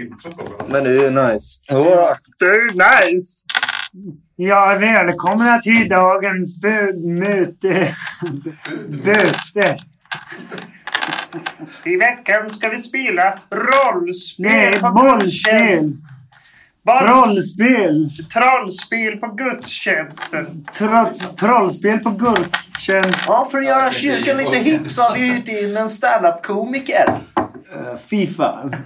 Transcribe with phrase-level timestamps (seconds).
[0.00, 0.66] introt då.
[0.72, 1.60] Men det är ju nice.
[2.38, 3.46] Det är nice!
[4.36, 7.94] Ja, välkomna till dagens bu- möte.
[9.04, 9.76] Möte.
[11.84, 15.96] I veckan ska vi spela rollspel Nej, på bollspel.
[16.84, 18.10] Boll- Trollspel!
[18.32, 20.66] Trollspel på gudstjänsten.
[20.72, 23.24] Tro- trollspel på gurktjänst.
[23.26, 27.14] Ja, för att göra kyrkan lite hipp så har vi hyrt in en standup-komiker.
[27.76, 28.76] Uh, fy fan.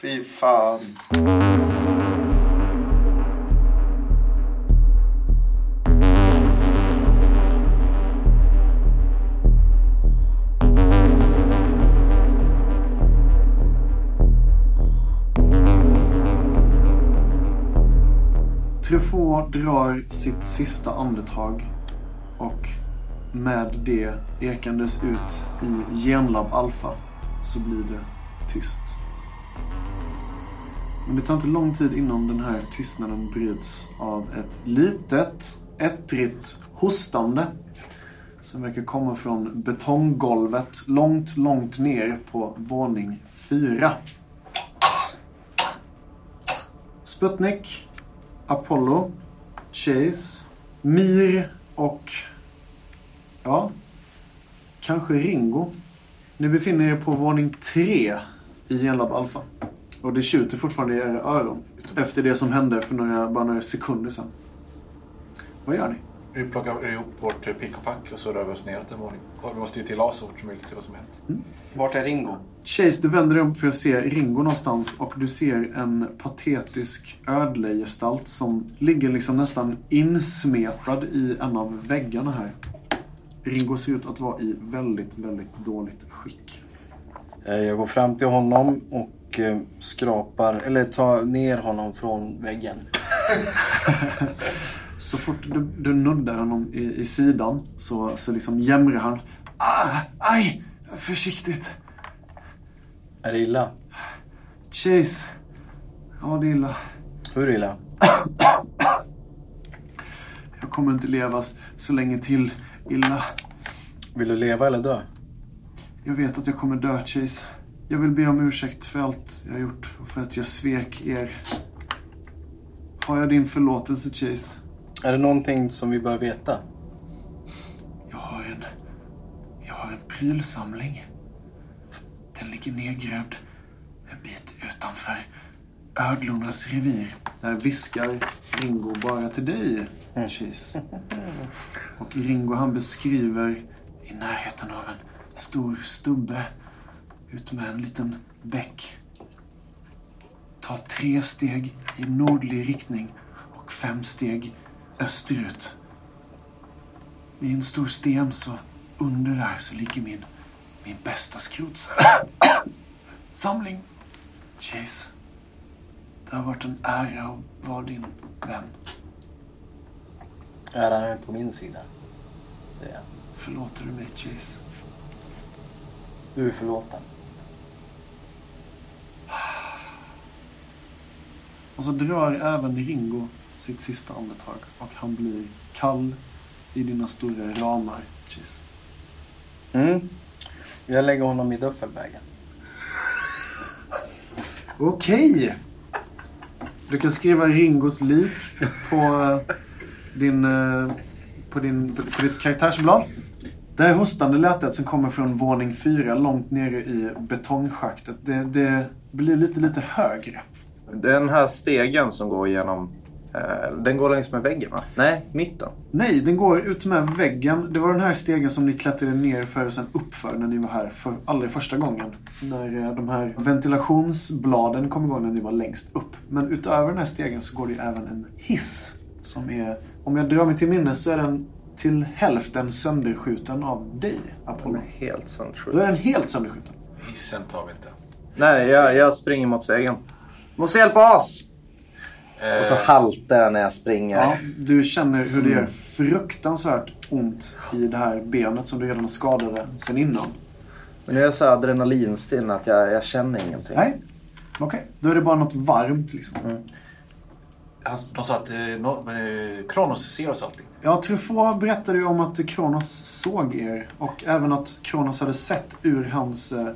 [0.00, 0.80] Fy fan.
[18.88, 21.72] Truffaut drar sitt sista andetag
[22.38, 22.68] och
[23.32, 26.96] med det ekandes ut i Genlab Alpha
[27.42, 28.00] så blir det
[28.52, 28.80] tyst.
[31.06, 36.62] Men det tar inte lång tid innan den här tystnaden bryts av ett litet, ettrigt
[36.72, 37.46] hostande
[38.40, 43.92] som verkar komma från betonggolvet långt, långt ner på våning fyra.
[47.02, 47.88] Sputnik,
[48.48, 49.10] Apollo,
[49.72, 50.44] Chase,
[50.82, 52.12] Mir och...
[53.42, 53.70] Ja,
[54.80, 55.70] kanske Ringo.
[56.36, 58.18] Ni befinner er på våning tre
[58.68, 59.40] i Genlab Alpha.
[60.02, 61.62] Och det tjuter fortfarande i era öron.
[61.96, 64.26] Efter det som hände för några, bara några sekunder sedan.
[65.64, 65.96] Vad gör ni?
[66.38, 69.20] Vi plockar ihop vårt pick och pack och så rör vi oss neråt en våning.
[69.54, 71.42] Vi måste ju till så fort som möjligt se vad som hänt.
[71.74, 72.36] Vart är Ringo?
[72.64, 77.20] Chase, du vänder dig om för att se Ringo någonstans och du ser en patetisk
[77.26, 82.52] ödlegestalt som ligger liksom nästan insmetad i en av väggarna här.
[83.42, 86.62] Ringo ser ut att vara i väldigt, väldigt dåligt skick.
[87.44, 92.76] Eh, Jag går fram till honom och eh, skrapar, eller tar ner honom från väggen.
[94.98, 99.20] Så fort du, du nuddar honom i, i sidan så, så liksom jämrar han.
[99.56, 100.64] Ah, aj!
[100.96, 101.70] Försiktigt.
[103.22, 103.70] Är det illa?
[104.70, 105.24] Chase.
[106.22, 106.76] Ja, det är illa.
[107.34, 107.76] Hur illa?
[110.60, 111.42] Jag kommer inte leva
[111.76, 112.50] så länge till.
[112.90, 113.24] Illa.
[114.14, 115.00] Vill du leva eller dö?
[116.04, 117.44] Jag vet att jag kommer dö, Chase.
[117.88, 121.30] Jag vill be om ursäkt för allt jag gjort och för att jag svek er.
[123.04, 124.56] Har jag din förlåtelse, Chase?
[125.04, 126.60] Är det någonting som vi bör veta?
[128.10, 128.64] Jag har en...
[129.66, 131.06] Jag har en prylsamling.
[132.40, 133.34] Den ligger nedgrävd
[134.10, 135.26] en bit utanför
[135.96, 137.16] ödlornas revir.
[137.40, 140.82] Där viskar Ringo bara till dig, Chase.
[141.98, 143.62] Och Ringo han beskriver
[144.04, 146.42] i närheten av en stor stubbe
[147.30, 148.98] utmed en liten bäck.
[150.60, 153.14] Ta tre steg i nordlig riktning
[153.54, 154.54] och fem steg
[155.00, 155.76] österut.
[157.38, 158.58] Vid en stor sten så
[158.98, 160.24] under där så ligger min,
[160.84, 163.82] min bästa skrotsamling.
[164.58, 165.08] Chase,
[166.30, 167.38] det har varit en ära att
[167.68, 168.06] vara din
[168.40, 168.64] vän.
[170.74, 171.80] Äran är på min sida.
[172.78, 173.02] Säger jag.
[173.32, 174.60] Förlåter du mig, Chase?
[176.34, 177.00] Du är förlåten.
[181.76, 183.28] Och så drar även Ringo
[183.58, 186.14] sitt sista andetag och han blir kall
[186.74, 188.62] i dina stora ramar, Chase.
[189.72, 190.08] Mm.
[190.86, 192.20] Jag lägger honom i duffelbagen.
[194.78, 195.56] Okej!
[196.90, 198.32] Du kan skriva Ringos lik
[198.90, 199.56] på eh,
[200.14, 200.92] din, eh,
[201.50, 203.04] på din, på, på ditt karaktärsblad.
[203.76, 208.86] Det här hostande lätet som kommer från våning fyra långt nere i betongschaktet, det, det
[209.10, 210.40] blir lite, lite högre.
[210.92, 212.92] Den här stegen som går genom...
[213.38, 214.80] Eh, den går längs med väggen va?
[214.94, 215.68] Nej, mitten.
[215.90, 217.72] Nej, den går ut med väggen.
[217.72, 220.58] Det var den här stegen som ni klättrade ner för och sen uppför när ni
[220.58, 222.06] var här för allra första gången.
[222.42, 226.16] När eh, de här ventilationsbladen kom igång när ni var längst upp.
[226.28, 228.92] Men utöver den här stegen så går det ju även en hiss.
[229.20, 231.46] Som är, om jag drar mig till minnes så är den
[231.76, 234.76] till hälften sönderskjuten av dig, Den Apollo.
[234.78, 235.80] är helt Då sönderskjuten.
[235.80, 236.74] är den helt sönderskjuten.
[237.10, 237.88] Hissen tar vi inte.
[238.36, 239.94] Nej, jag, jag springer mot stegen.
[240.56, 241.47] Måste hjälpa oss!
[242.60, 244.16] Och så haltar jag när jag springer.
[244.16, 249.08] Ja, du känner hur det gör fruktansvärt ont i det här benet som du redan
[249.08, 250.26] skadade sen innan.
[251.04, 253.76] Men nu är jag så adrenalinstinn att jag, jag känner ingenting.
[253.76, 254.00] Nej,
[254.58, 254.86] okej.
[255.00, 256.38] Då är det bara något varmt liksom.
[257.82, 260.66] Han, de sa att eh, no, eh, Kronos ser oss alltid.
[260.82, 265.76] Ja, Truffaut berättade ju om att Kronos såg er och även att Kronos hade sett
[265.82, 266.68] ur hans eh,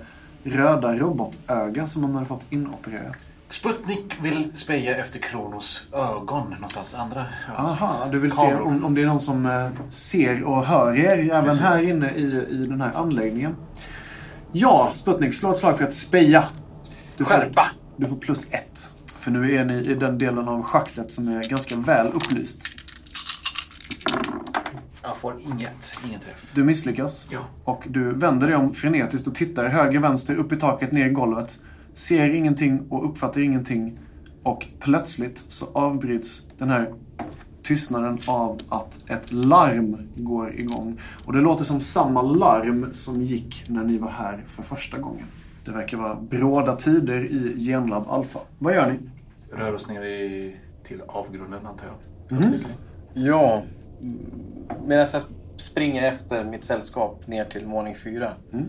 [0.45, 3.29] röda robotöga som han hade fått inopererat.
[3.53, 6.95] Sputnik vill speja efter Kronos ögon någonstans.
[6.95, 7.27] Andra
[7.57, 11.19] Aha, du vill se om, om det är någon som eh, ser och hör er
[11.19, 11.61] även Precis.
[11.61, 13.57] här inne i, i den här anläggningen.
[14.53, 16.45] Ja, Sputnik, slå ett slag för att speja.
[17.17, 17.67] Du får, Skärpa!
[17.97, 18.93] du får plus ett.
[19.19, 22.63] För nu är ni i den delen av schaktet som är ganska väl upplyst.
[25.03, 25.91] Jag får inget.
[26.07, 26.51] Ingen träff.
[26.55, 27.29] Du misslyckas.
[27.31, 27.39] Ja.
[27.65, 31.11] Och du vänder dig om frenetiskt och tittar höger, vänster, upp i taket, ner i
[31.11, 31.59] golvet.
[31.95, 33.99] Ser ingenting och uppfattar ingenting.
[34.43, 36.95] Och plötsligt så avbryts den här
[37.63, 41.01] tystnaden av att ett larm går igång.
[41.25, 45.27] Och det låter som samma larm som gick när ni var här för första gången.
[45.65, 48.41] Det verkar vara bråda tider i Genlab Alpha.
[48.59, 48.99] Vad gör ni?
[49.59, 52.39] Rör oss ner i, till avgrunden antar jag.
[52.39, 52.53] Mhm.
[53.15, 53.63] Ja,
[54.87, 55.23] medan jag
[55.57, 58.65] springer efter mitt sällskap ner till våning fyra Mm.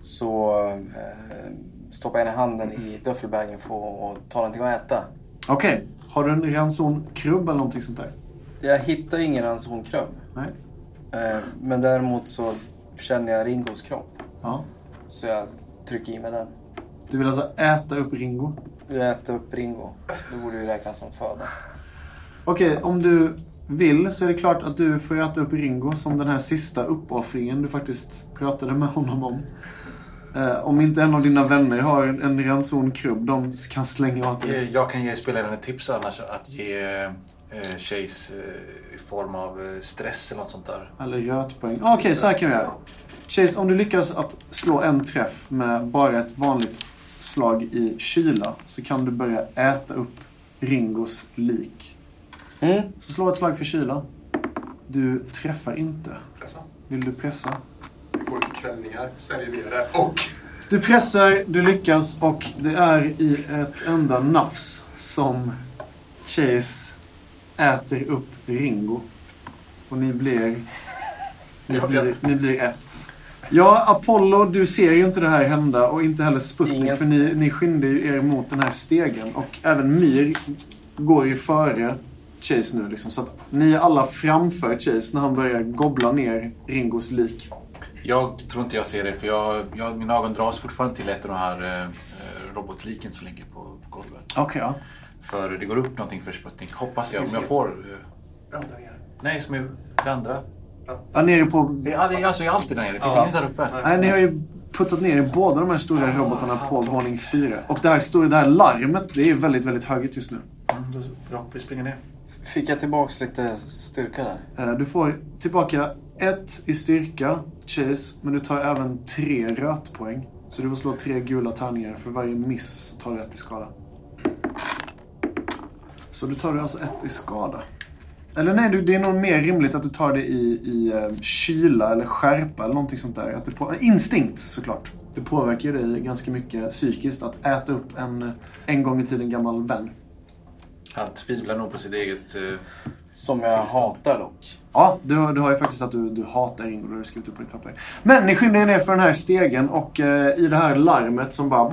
[0.00, 1.52] så eh,
[1.94, 5.04] stoppar jag ner handen i duffelbagen för att ta någonting att äta.
[5.48, 8.12] Okej, har du en ransonkrubb eller någonting sånt där?
[8.60, 10.08] Jag hittar ingen ransonkrubb.
[10.34, 10.50] Nej?
[11.12, 12.52] Eh, men däremot så
[12.96, 14.22] känner jag Ringos kropp.
[14.42, 14.64] Ja.
[15.08, 15.46] Så jag
[15.88, 16.46] trycker i mig den.
[17.10, 18.52] Du vill alltså äta upp Ringo?
[18.88, 19.90] Jag äter upp Ringo.
[20.32, 21.44] Det borde ju räknas som föda.
[22.44, 26.18] Okej, om du vill så är det klart att du får äta upp Ringo som
[26.18, 29.38] den här sista uppoffringen du faktiskt pratade med honom om.
[30.34, 34.40] Eh, om inte en av dina vänner har en, en ransonkrubb de kan slänga åt
[34.40, 34.56] dig.
[34.56, 37.10] Eh, Jag kan ge spelaren ett tips annars att ge eh,
[37.78, 40.90] Chase eh, i form av eh, stress eller något sånt där.
[41.00, 41.78] Eller rötpoäng.
[41.82, 42.70] Ah, Okej, så här kan vi göra.
[43.28, 46.86] Chase, om du lyckas att slå en träff med bara ett vanligt
[47.18, 50.20] slag i kyla så kan du börja äta upp
[50.60, 51.96] Ringos lik.
[52.60, 52.82] Mm.
[52.98, 54.02] Så slå ett slag för kyla.
[54.86, 56.10] Du träffar inte.
[56.40, 56.58] Pressa.
[56.88, 57.56] Vill du pressa?
[58.28, 60.20] Får lite kvällningar, säljer ner det och...
[60.68, 65.52] Du pressar, du lyckas och det är i ett enda nafs som
[66.26, 66.94] Chase
[67.56, 69.00] äter upp Ringo.
[69.88, 70.64] Och ni blir...
[71.66, 73.08] Ni blir, ni blir ett.
[73.50, 77.34] Ja, Apollo, du ser ju inte det här hända och inte heller Sputnik för ni,
[77.34, 79.34] ni skyndar ju er mot den här stegen.
[79.34, 80.34] Och även Myr
[80.96, 81.94] går ju före
[82.40, 83.10] Chase nu liksom.
[83.10, 87.50] Så att ni är alla framför Chase när han börjar gobbla ner Ringos lik.
[88.06, 91.24] Jag tror inte jag ser det för jag, jag, mina ögon dras fortfarande till ett
[91.24, 91.88] av de här eh, eh,
[92.54, 94.24] robotliken som ligger på, på golvet.
[94.36, 94.74] Okej, ja.
[95.22, 97.22] För det går upp någonting för Sputnik, hoppas jag.
[97.22, 97.66] Om jag får...
[97.68, 97.96] Eh,
[98.52, 98.60] Ja,
[99.22, 99.68] nej, som är
[100.04, 100.40] det andra.
[101.12, 102.92] ja nere på Ja, det är alltså jag är alltid där nere.
[102.92, 103.22] Det finns Ja.
[103.22, 103.68] inget där uppe.
[103.84, 104.40] Nej, ni har ju
[104.72, 107.56] puttat ner båda de här stora robotarna på våning fyra.
[107.68, 110.38] Och det här, stora, det här larmet, det är väldigt, väldigt högt just nu.
[110.72, 110.98] Mm, då,
[111.30, 111.96] bra, vi springer ner.
[112.42, 114.24] Fick jag tillbaks lite styrka
[114.56, 114.66] där?
[114.68, 120.28] Eh, Du får tillbaka ett i styrka, Chase, men du tar även tre rötpoäng.
[120.48, 121.94] Så du får slå tre gula tärningar.
[121.94, 123.68] För varje miss tar du ett i skada.
[126.10, 127.62] Så du tar du alltså ett i skada.
[128.36, 131.92] Eller nej, det är nog mer rimligt att du tar det i, i eh, kyla
[131.92, 133.32] eller skärpa eller någonting sånt där.
[133.32, 134.92] Att du på, eh, instinkt såklart.
[135.14, 138.32] Det påverkar ju dig ganska mycket psykiskt att äta upp en
[138.66, 139.90] en gång i tiden gammal vän.
[140.92, 142.36] Han tvivlar nog på sitt eget...
[142.36, 142.58] Eh,
[143.14, 144.58] som jag hatar dock.
[144.72, 147.04] Ja, du, har- du har ju faktiskt att du, du hatar Ringo, det har du
[147.04, 147.74] skrivit upp på ditt papper.
[148.02, 151.32] Men ni skyndar er ner för den här stegen och eh, i det här larmet
[151.32, 151.68] som bara...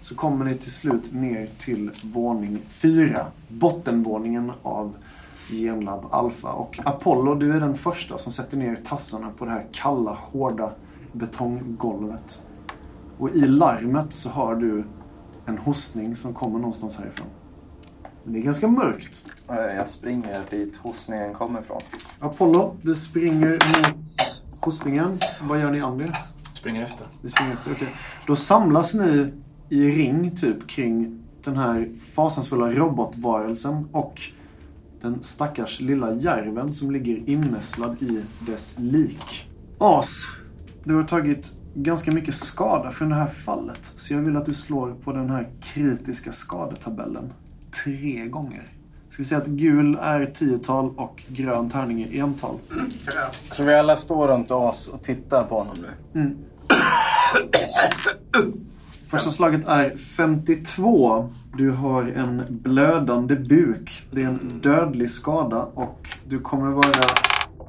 [0.00, 3.26] Så kommer ni till slut ner till våning fyra.
[3.48, 4.96] Bottenvåningen av
[5.50, 6.52] Genlab Alpha.
[6.52, 10.70] Och Apollo, du är den första som sätter ner tassarna på det här kalla, hårda
[11.12, 12.42] betonggolvet.
[13.18, 14.84] Och i larmet så har du
[15.46, 17.26] en hostning som kommer någonstans härifrån.
[18.24, 19.32] Men det är ganska mörkt.
[19.48, 21.80] Eh, Jag springer dit hostningen kommer ifrån.
[22.20, 24.02] Apollo, du springer mot
[24.60, 25.18] hostningen.
[25.42, 26.12] Vad gör ni andra?
[26.54, 27.06] springer efter.
[27.22, 27.94] Ni springer efter, okej.
[28.26, 29.32] Då samlas ni
[29.68, 34.20] i ring typ kring den här fasansfulla robotvarelsen och
[35.00, 39.48] den stackars lilla järven som ligger innästlad i dess lik.
[39.78, 40.26] As,
[40.84, 43.92] du har tagit ganska mycket skada från det här fallet.
[43.96, 47.32] Så jag vill att du slår på den här kritiska skadetabellen
[47.84, 48.62] tre gånger.
[49.10, 52.58] Ska vi säga att gul är tiotal och grön tärning är ental.
[53.14, 53.30] Ja.
[53.50, 55.76] Så vi alla står runt oss och tittar på honom
[56.12, 56.36] nu.
[59.04, 61.28] Första slaget är 52.
[61.56, 64.02] Du har en blödande buk.
[64.10, 67.04] Det är en dödlig skada och du kommer vara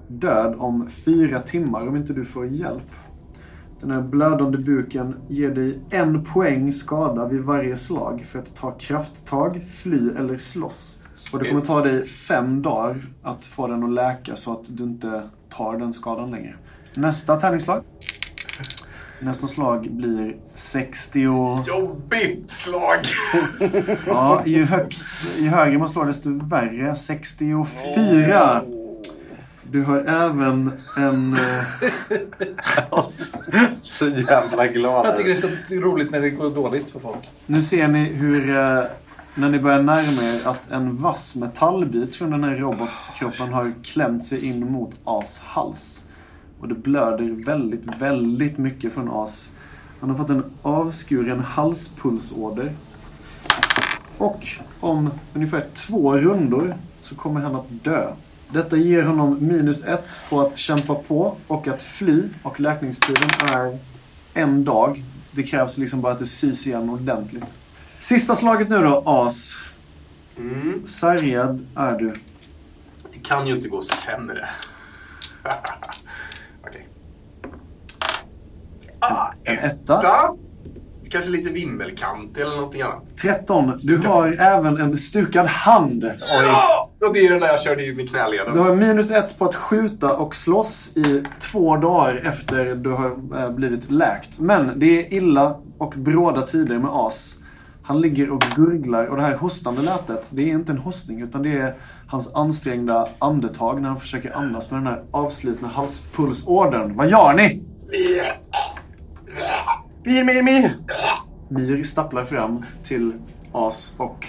[0.07, 2.91] död om fyra timmar om inte du får hjälp.
[3.85, 8.71] Den här blödande buken ger dig en poäng skada vid varje slag för att ta
[8.71, 10.97] krafttag, fly eller slåss.
[11.33, 14.83] Och det kommer ta dig fem dagar att få den att läka så att du
[14.83, 16.55] inte tar den skadan längre.
[16.95, 17.83] Nästa tärningsslag.
[19.21, 21.19] Nästa slag blir 60.
[21.67, 22.99] Jobbigt slag!
[24.07, 24.97] Ja, ju, högt,
[25.37, 26.95] ju högre man slår desto värre.
[26.95, 28.61] 64.
[29.71, 31.33] Du har även en...
[31.33, 31.39] eh,
[33.81, 35.05] Så jävla glad.
[35.05, 37.29] Jag tycker det är så roligt när det går dåligt för folk.
[37.45, 38.83] Nu ser ni hur, eh,
[39.35, 44.23] när ni börjar närma er, att en vass metallbit från den här robotkroppen har klämt
[44.23, 46.05] sig in mot As hals.
[46.59, 49.51] Och det blöder väldigt, väldigt mycket från As.
[49.99, 52.73] Han har fått en avskuren halspulsåder.
[54.17, 54.47] Och
[54.79, 58.11] om ungefär två rundor så kommer han att dö.
[58.53, 62.23] Detta ger honom minus ett på att kämpa på och att fly.
[62.43, 63.79] Och läkningstiden är
[64.33, 65.03] en dag.
[65.31, 67.57] Det krävs liksom bara att det sys igen ordentligt.
[67.99, 69.57] Sista slaget nu då, As.
[70.37, 70.85] Mm.
[70.85, 72.13] Sargad är du.
[73.13, 74.49] Det kan ju inte gå sämre.
[76.67, 76.87] Okej.
[78.99, 79.99] Ah, En etta.
[79.99, 80.35] etta.
[81.15, 83.17] Kanske lite vimmelkant eller någonting annat.
[83.21, 83.73] 13.
[83.83, 86.11] Du har även en stukad hand.
[86.43, 86.91] Ja!
[87.07, 88.53] Och det är den där jag körde i knäleden.
[88.53, 93.39] Du har minus ett på att skjuta och slåss i två dagar efter du har
[93.39, 94.39] eh, blivit läkt.
[94.39, 97.35] Men det är illa och bråda tider med As.
[97.83, 101.43] Han ligger och gurglar och det här hostande lätet, det är inte en hostning utan
[101.43, 101.75] det är
[102.07, 106.95] hans ansträngda andetag när han försöker andas med den här avslitna halspulsådern.
[106.95, 107.63] Vad gör ni?
[110.07, 110.71] Mir, mir, mir!
[111.49, 113.13] Mir stapplar fram till
[113.51, 114.27] As och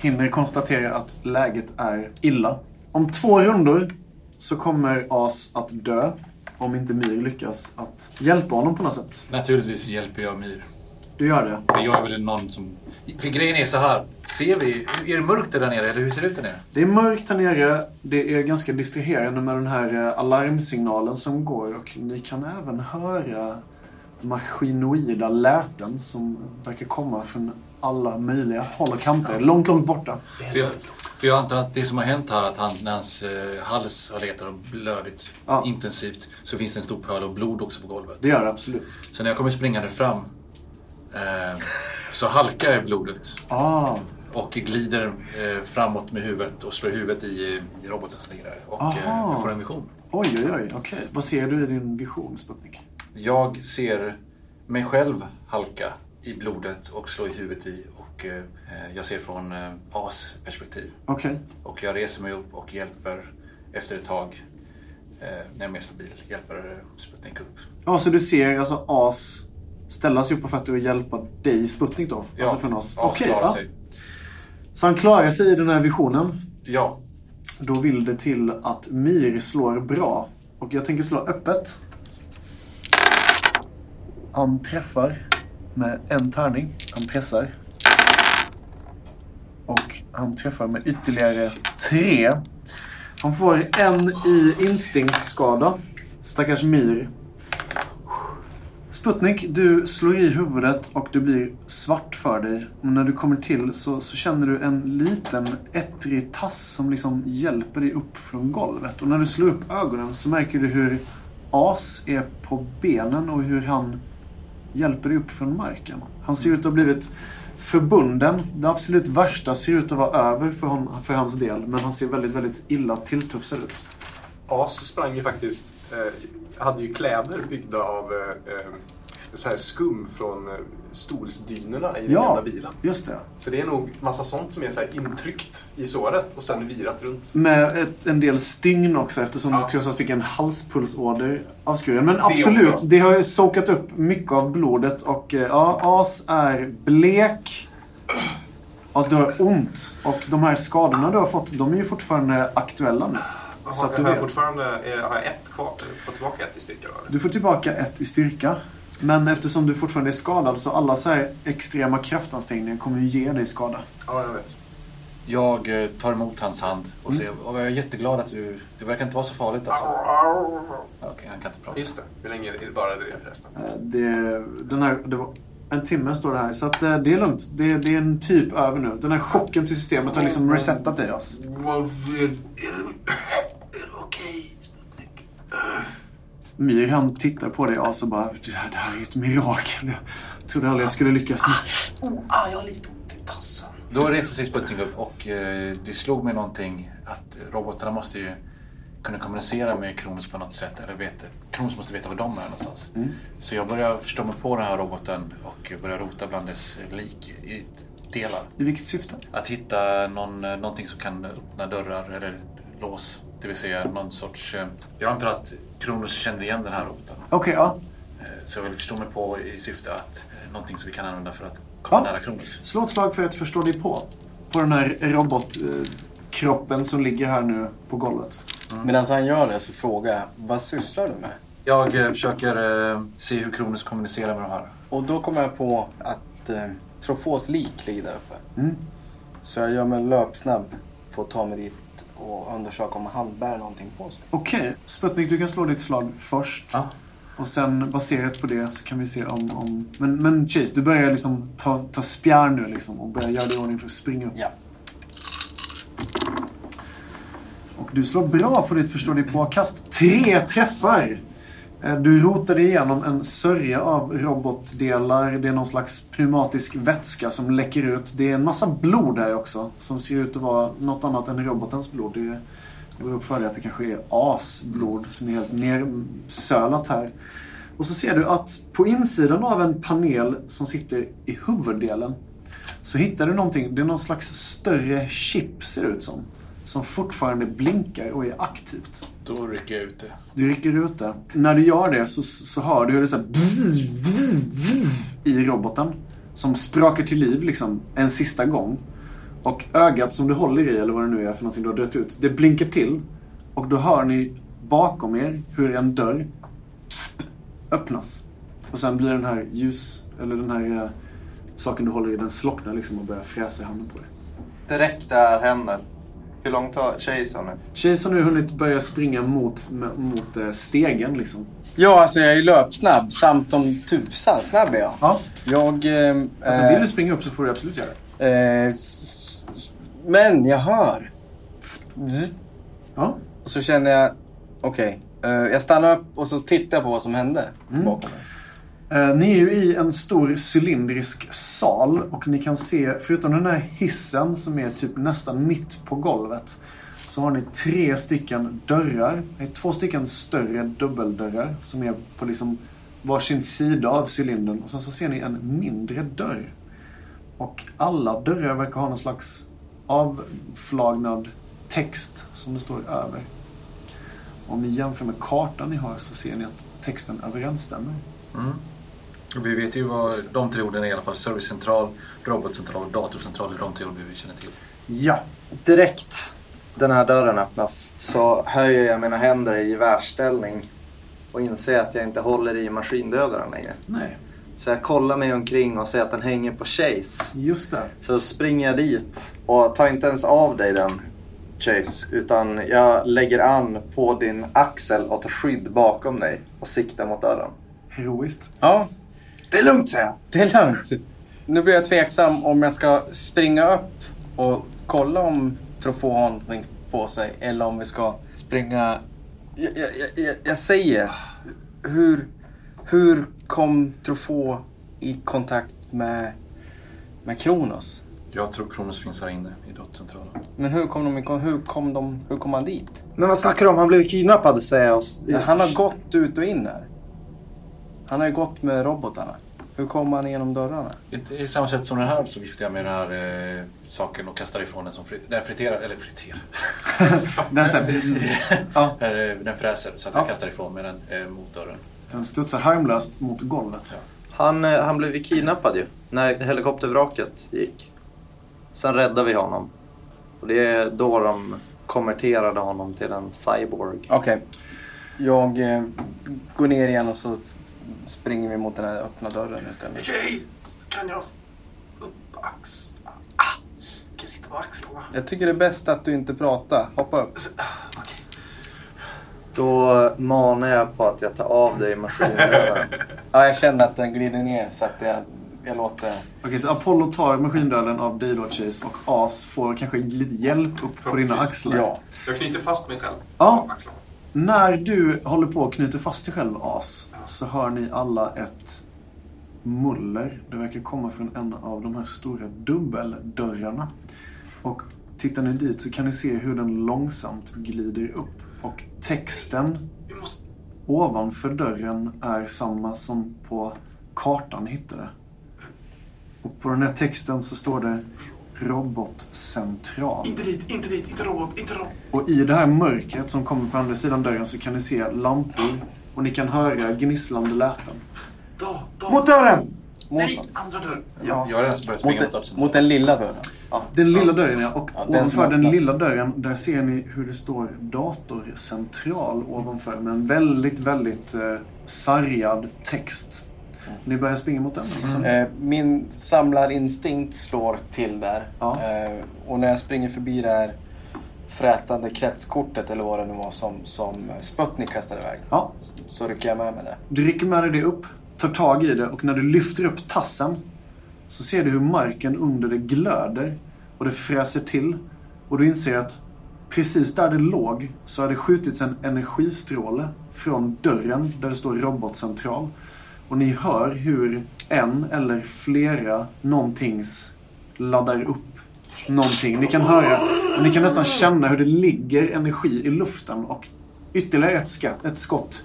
[0.00, 2.58] hinner konstatera att läget är illa.
[2.92, 3.94] Om två rundor
[4.36, 6.12] så kommer As att dö
[6.58, 9.26] om inte Mir lyckas att hjälpa honom på något sätt.
[9.30, 10.64] Naturligtvis hjälper jag Myr.
[11.16, 11.74] Du gör det.
[11.74, 12.68] För jag är väl någon som...
[13.18, 14.04] För grejen är så här.
[14.38, 14.86] Ser vi...
[15.06, 16.60] Är det mörkt där nere eller hur ser det ut där nere?
[16.72, 17.84] Det är mörkt här nere.
[18.02, 22.80] Det är ganska distraherande med den här eh, alarmsignalen som går och ni kan även
[22.80, 23.56] höra
[24.20, 29.40] maskinoida läten som verkar komma från alla möjliga håll och kanter.
[29.40, 30.18] Långt, långt borta.
[30.52, 30.70] För jag,
[31.18, 34.10] för jag antar att det som har hänt här att han, när hans eh, hals
[34.12, 35.62] har letat och blödit Ja.
[35.66, 38.16] intensivt så finns det en stor pöl av blod också på golvet.
[38.20, 38.96] Det gör det absolut.
[39.12, 40.18] Så när jag kommer springande fram
[41.14, 41.60] eh,
[42.12, 43.96] så halkar jag blodet Ah,
[44.32, 48.58] och glider eh, framåt med huvudet och slår huvudet i, i roboten som ligger där.
[48.66, 49.82] Och eh, jag får en vision.
[50.10, 50.68] oj, oj, oj.
[50.76, 50.98] Okej.
[51.12, 52.80] Vad ser du i din vision, Sputnik?
[53.14, 54.16] Jag ser
[54.66, 58.42] mig själv halka i blodet och slå i huvudet i och eh,
[58.94, 60.90] jag ser från eh, As perspektiv.
[61.04, 61.38] Okej.
[61.62, 63.32] Och jag reser mig upp och hjälper
[63.72, 64.44] efter ett tag,
[65.20, 67.56] eh, när jag är mer stabil, hjälper eh, Sputnik upp.
[67.84, 69.40] Ja, så du ser alltså As
[69.88, 72.24] ställa sig upp på fötter och hjälpa dig, Sputnik då?
[72.40, 72.98] Alltså från oss.
[72.98, 73.54] As Okej, klarar ja.
[73.54, 73.70] sig.
[74.72, 76.40] Så han klarar sig i den här visionen.
[76.64, 77.00] Ja,
[77.58, 80.28] Då vill det till att Mir slår bra.
[80.58, 81.80] Och jag tänker slå öppet.
[84.32, 85.28] Han träffar
[85.74, 86.74] med en tärning.
[86.94, 87.54] Han pressar.
[89.66, 91.50] Och han träffar med ytterligare
[91.90, 92.32] tre.
[93.22, 95.78] Han får en i instinktskada.
[96.20, 97.10] Stackars Mir.
[98.90, 102.66] Sputnik, du slår i huvudet och det blir svart för dig.
[102.80, 107.22] Men när du kommer till så, så känner du en liten ettrig tass som liksom
[107.26, 109.02] hjälper dig upp från golvet.
[109.02, 110.98] Och när du slår upp ögonen så märker du hur
[111.50, 114.00] As är på benen och hur han
[114.72, 116.02] hjälper dig upp från marken.
[116.22, 117.10] Han ser ut att ha blivit
[117.56, 118.42] förbunden.
[118.54, 121.66] Det absolut värsta ser ut att vara över för, hon, för hans del.
[121.66, 123.88] Men han ser väldigt, väldigt illa tilltufsad ut.
[124.48, 128.66] As sprang ju faktiskt, eh, hade ju kläder byggda av eh, eh,
[129.34, 130.54] så här skum från eh,
[130.92, 132.22] stolsdynorna i den Ja.
[132.26, 132.72] gamla bilen.
[132.82, 133.18] Just det.
[133.38, 137.02] Så det är nog massa sånt som är så intryckt i såret och sen virat
[137.02, 137.34] runt.
[137.34, 139.58] Med ett, en del stygn också eftersom Ja.
[139.60, 142.04] du trots allt fick en halspulsåder avskuren.
[142.06, 142.86] Men absolut, också.
[142.86, 147.68] det har ju sokat upp mycket av blodet och eh, ja, As är blek.
[148.92, 149.94] As, du har ont.
[150.04, 153.18] Och de här skadorna du har fått, de är ju fortfarande aktuella nu.
[153.70, 154.20] Så Har, du har jag vet.
[154.20, 155.72] fortfarande har jag ett kvar?
[156.06, 156.94] Fått tillbaka ett i styrka då?
[157.12, 158.56] Du får tillbaka ett i styrka.
[159.00, 163.32] Men eftersom du fortfarande är skadad så alla så här extrema kraftansträngningar kommer ju ge
[163.32, 163.78] dig skada.
[164.06, 164.56] Ja, jag vet.
[165.26, 167.18] jag eh, tar emot hans hand och Mm.
[167.18, 168.58] säger och jag är jätteglad att du...
[168.78, 169.84] Det verkar inte vara så farligt alltså.
[171.00, 171.78] Okej, han kan inte prata.
[171.80, 172.02] Just det.
[172.22, 173.50] Hur länge varade det förresten?
[173.56, 175.34] Eh, Det, den här, det var
[175.70, 176.52] en timme står det här.
[176.52, 177.48] Så att, eh, det är lugnt.
[177.52, 178.98] Det, det är en typ över nu.
[179.00, 181.10] Den här chocken till systemet har liksom resetat dig.
[181.10, 181.42] Alltså.
[181.42, 181.48] Är
[183.72, 185.28] det okej, Sputnik?
[186.60, 189.92] Myr han tittar på dig och bara det här, det här är ett mirakel.
[190.40, 192.10] Jag trodde aldrig jag skulle lyckas med.
[192.10, 193.70] Oh, ah, jag har lite ont i tassen.
[193.90, 198.32] Då reser sig Sputnik upp och eh, det slog mig någonting att robotarna måste ju
[199.02, 200.80] kunna kommunicera med Kronos på något sätt.
[200.80, 202.90] Eller vet, Kronos måste veta var de är någonstans.
[203.38, 207.28] Så jag börjar förstå mig på den här roboten och börjar rota bland dess lik
[207.44, 207.64] i
[208.12, 208.42] delar.
[208.56, 209.16] I vilket syfte?
[209.32, 212.40] Att hitta någon, eh, någonting som kan öppna dörrar eller
[212.80, 213.20] lås.
[213.40, 214.54] Det vill säga någon sorts...
[214.54, 214.66] eh,
[214.98, 217.16] Jag antar att Kronos känner igen den här roboten.
[217.30, 217.76] Okej, ja.
[218.20, 221.06] Eh, Så jag vill förstå mig på i syfte att eh, någonting som vi kan
[221.06, 222.10] använda för att komma Ja.
[222.12, 222.58] nära Kronos.
[222.62, 224.02] Slå ett slag för att förstå dig på.
[224.50, 228.40] På den här robotkroppen som ligger här nu på golvet.
[228.84, 231.30] Medan han gör det så frågar jag, vad sysslar du med?
[231.64, 234.68] Jag eh, försöker eh, se hur Kronos kommunicerar med de här.
[234.88, 236.62] Och då kommer jag på att eh,
[237.00, 238.60] Trofos lik ligger där uppe.
[238.60, 238.76] Mm.
[239.42, 240.64] Så jag gör mig löpsnabb
[241.10, 241.72] för att ta mig dit
[242.18, 244.22] och undersöka om han bär någonting på sig.
[244.30, 246.64] Okej, Sputnik du kan slå ditt slag först.
[246.72, 246.88] Ja.
[247.36, 249.50] Och sen baserat på det så kan vi se om...
[249.56, 249.88] om...
[249.98, 253.56] Men, men Chase, du börjar liksom ta, ta spjärn nu liksom och börjar göra dig
[253.56, 254.32] i ordning för att springa upp.
[254.36, 254.48] Ja.
[257.76, 259.90] Och du slår bra på ditt förstå dig på-kast.
[259.90, 261.20] Tre träffar!
[261.82, 265.32] Eh, du rotar dig igenom en sörja av robotdelar.
[265.32, 268.14] Det är någon slags pneumatisk vätska som läcker ut.
[268.16, 269.70] Det är en massa blod här också.
[269.76, 272.14] Som ser ut att vara något annat än robotens blod.
[272.14, 272.40] Det
[273.04, 277.10] går upp för dig att det kanske är asblod som är helt nersölat här.
[277.76, 282.14] Och så ser du att på insidan av en panel som sitter i huvuddelen
[282.82, 283.74] så hittar du någonting.
[283.74, 286.20] Det är någon slags större chip ser det ut som.
[286.68, 289.08] Som fortfarande blinkar och är aktivt.
[289.24, 290.12] Då rycker jag ut det.
[290.34, 291.14] Du rycker ut det.
[291.32, 295.14] När du gör det så, så hör du hur det så här bzz, bzz, bzz
[295.24, 295.92] i roboten.
[296.34, 298.78] Som sprakar till liv liksom en sista gång.
[299.42, 301.76] Och ögat som du håller i, eller vad det nu är för någonting du har
[301.76, 303.00] dött ut, det blinkar till.
[303.54, 304.32] Och då hör ni
[304.68, 306.26] bakom er hur en dörr
[306.88, 307.26] psst,
[307.70, 308.22] öppnas.
[308.72, 310.90] Och sen blir den här ljus, eller den här eh,
[311.56, 314.08] saken du håller i, den slocknar liksom och börjar fräsa i handen på dig.
[314.68, 315.78] Direkt där händer.
[316.42, 317.52] Hur långt har Chase nu?
[317.74, 321.46] Chase har nu hunnit börja springa mot, mot eh, stegen liksom.
[321.76, 324.92] Ja, alltså jag är snabb samt om tusan snabb är jag.
[325.00, 325.20] Ja.
[325.44, 325.84] Jag...
[326.08, 328.66] Eh, Alltså eh, vill du springa upp så får du absolut göra det.
[328.68, 328.74] eh,
[330.06, 331.10] men jag hör.
[332.94, 333.16] Ja.
[333.44, 334.10] Och så känner jag,
[334.60, 335.00] okej.
[335.24, 337.84] eh, jag stannar upp och så tittar jag på vad som hände Mm.
[337.84, 338.20] bakom mig.
[338.90, 343.46] Eh, ni är ju i en stor cylindrisk sal och ni kan se, förutom den
[343.46, 346.58] här hissen som är typ nästan mitt på golvet,
[347.06, 349.22] så har ni tre stycken dörrar.
[349.38, 352.58] Det är två stycken större dubbeldörrar som är på liksom
[353.02, 354.58] varsin sida av cylindern.
[354.58, 356.54] Och sen så ser ni en mindre dörr.
[357.38, 359.46] Och alla dörrar verkar ha någon slags
[359.86, 361.28] avflagnad
[361.68, 363.20] text som det står över.
[364.46, 367.94] Om ni jämför med kartan ni har så ser ni att texten överensstämmer.
[368.34, 368.52] Mm.
[369.36, 371.16] Vi vet ju vad de tre orden är i alla fall.
[371.16, 371.88] Servicecentral,
[372.24, 374.50] robotcentral och datorcentral är de tre ord vi känner till.
[374.86, 375.18] Ja.
[375.64, 376.36] Direkt
[376.74, 380.70] den här dörren öppnas så höjer jag mina händer i gevärsställning
[381.32, 383.72] och inser att jag inte håller i maskindödaren längre.
[383.86, 384.16] Nej,
[384.56, 387.38] Så jag kollar mig omkring och ser att den hänger på Chase.
[387.38, 387.82] just det.
[388.00, 391.00] Så springer jag dit och tar inte ens av dig den
[391.58, 392.06] Chase.
[392.12, 397.20] Utan jag lägger an på din axel och tar skydd bakom dig och siktar mot
[397.22, 397.50] dörren.
[397.88, 398.48] Heroiskt.
[398.60, 398.88] Ja.
[399.50, 400.14] Det är lugnt säger jag.
[400.30, 401.04] Det är lugnt.
[401.46, 404.04] Nu blir jag tveksam om jag ska springa upp
[404.36, 407.32] och kolla om Trofå har någonting på sig.
[407.40, 408.98] Eller om vi ska springa...
[409.54, 409.90] Jag, jag,
[410.26, 411.10] jag, jag säger.
[411.82, 412.28] Hur,
[412.84, 414.58] hur kom Trofå
[415.00, 416.32] i kontakt med,
[417.24, 418.04] med Kronos?
[418.30, 420.28] Jag tror Kronos finns här inne i datorcentralen.
[420.56, 423.02] Men hur kom, de, hur kom, de, hur kom han dit?
[423.16, 423.78] Men vad snackar du om?
[423.78, 425.02] Han blev kidnappad säger jag.
[425.26, 426.87] Ja, Han har gått ut och in här.
[428.08, 429.34] Han har ju gått med robotarna.
[429.76, 430.90] Hur kom han igenom dörrarna?
[431.10, 434.28] I, I samma sätt som den här så viftar jag med den här eh, saken
[434.28, 436.42] och kastar ifrån den som fri, den friterar, eller friterar.
[437.50, 437.78] Den, så
[438.48, 440.28] här, ja, Eh, Den fräser så att jag Ja.
[440.28, 441.76] kastar ifrån mig den eh, mot dörren.
[442.10, 443.94] den studsar harmlöst mot golvet.
[444.30, 445.86] Han, eh, han blev ju kidnappad ju.
[446.10, 447.92] När helikoptervraket gick.
[448.72, 449.70] Sen räddade vi honom.
[450.40, 451.54] Och det är då de
[451.86, 453.98] konverterade honom till en cyborg.
[454.10, 454.40] Okej.
[455.16, 455.82] Jag eh,
[456.56, 457.36] går ner igen och så
[458.06, 460.02] springer vi mot den här öppna dörren istället.
[460.02, 460.42] Tjej,
[460.88, 461.22] kan jag
[462.00, 462.88] upp ax...
[463.36, 463.42] Ah,
[464.16, 465.04] kan jag sitta på axlarna?
[465.14, 466.88] Jag tycker det är bäst att du inte pratar.
[466.96, 467.38] Hoppa upp.
[469.54, 472.88] Då manar jag på att jag tar av dig maskindödaren.
[473.32, 475.16] Ja, jag känner att den glider ner så att jag,
[475.64, 476.12] jag låter...
[476.44, 480.84] Okej, så Apollo tar maskindöden av dig då, Chase, och As får kanske lite hjälp
[480.84, 481.76] upp på dina axlar.
[481.76, 481.98] Ja.
[482.26, 483.64] Jag knyter fast mig själv Ja.
[483.66, 483.98] på axlarna.
[484.32, 488.84] När du håller på att knyta fast dig själv, As, så hör ni alla ett
[489.62, 490.42] muller.
[490.50, 493.92] Det verkar komma från en av de här stora dubbeldörrarna.
[494.62, 494.82] Och
[495.16, 498.42] tittar ni dit så kan ni se hur den långsamt glider upp.
[498.62, 499.88] Och texten
[500.86, 503.72] ovanför dörren är samma som på
[504.14, 505.08] kartan ni hittade.
[506.42, 508.02] Och på den här texten så står det
[508.54, 510.26] Robotcentral.
[510.26, 511.88] Inte dit, inte dit, inte robot, inte robot.
[512.10, 515.10] Och i det här mörkret som kommer på andra sidan dörren så kan ni se
[515.10, 515.80] lampor
[516.18, 517.94] och ni kan höra gnisslande läten.
[518.58, 519.10] Da, da.
[519.10, 519.58] Mot dörren!
[519.58, 519.68] Mot,
[520.10, 521.02] Nej, andra dörr.
[521.22, 521.46] Ja.
[521.50, 523.34] Jag har redan börjat springa mot, mot den, mot den lilla dörren.
[523.94, 524.72] Den lilla dörren ja.
[524.72, 525.72] Och Ja, den ovanför den öppnas.
[525.72, 531.40] lilla dörren där ser ni hur det står datorcentral ovanför med en väldigt, väldigt eh,
[531.86, 533.44] sargad text.
[534.04, 535.24] Ni börjar springa mot den.
[535.24, 538.48] Eh, min samlarinstinkt slår till där.
[538.58, 538.76] Ja.
[538.82, 540.72] Eh, och när jag springer förbi det här
[541.48, 545.40] frätande kretskortet eller vad det nu var som, som Sputnik kastade iväg.
[545.50, 545.72] Ja,
[546.06, 546.96] Så rycker jag med mig det.
[547.08, 548.06] du rycker med dig det upp,
[548.36, 550.56] tar tag i det och när du lyfter upp tassen
[551.28, 553.58] så ser du hur marken under det glöder
[553.98, 554.98] och det fräser till.
[555.48, 556.20] Och du inser att
[556.70, 561.74] precis där det låg så har det skjutits en energistråle från dörren där det står
[561.76, 562.68] robotcentral.
[563.28, 567.32] Och ni hör hur en eller flera någontings
[567.76, 568.38] laddar upp
[569.08, 569.60] någonting.
[569.60, 570.18] Ni kan höra,
[570.56, 573.68] och ni kan nästan känna hur det ligger energi i luften och
[574.12, 575.64] ytterligare ett, ska, ett skott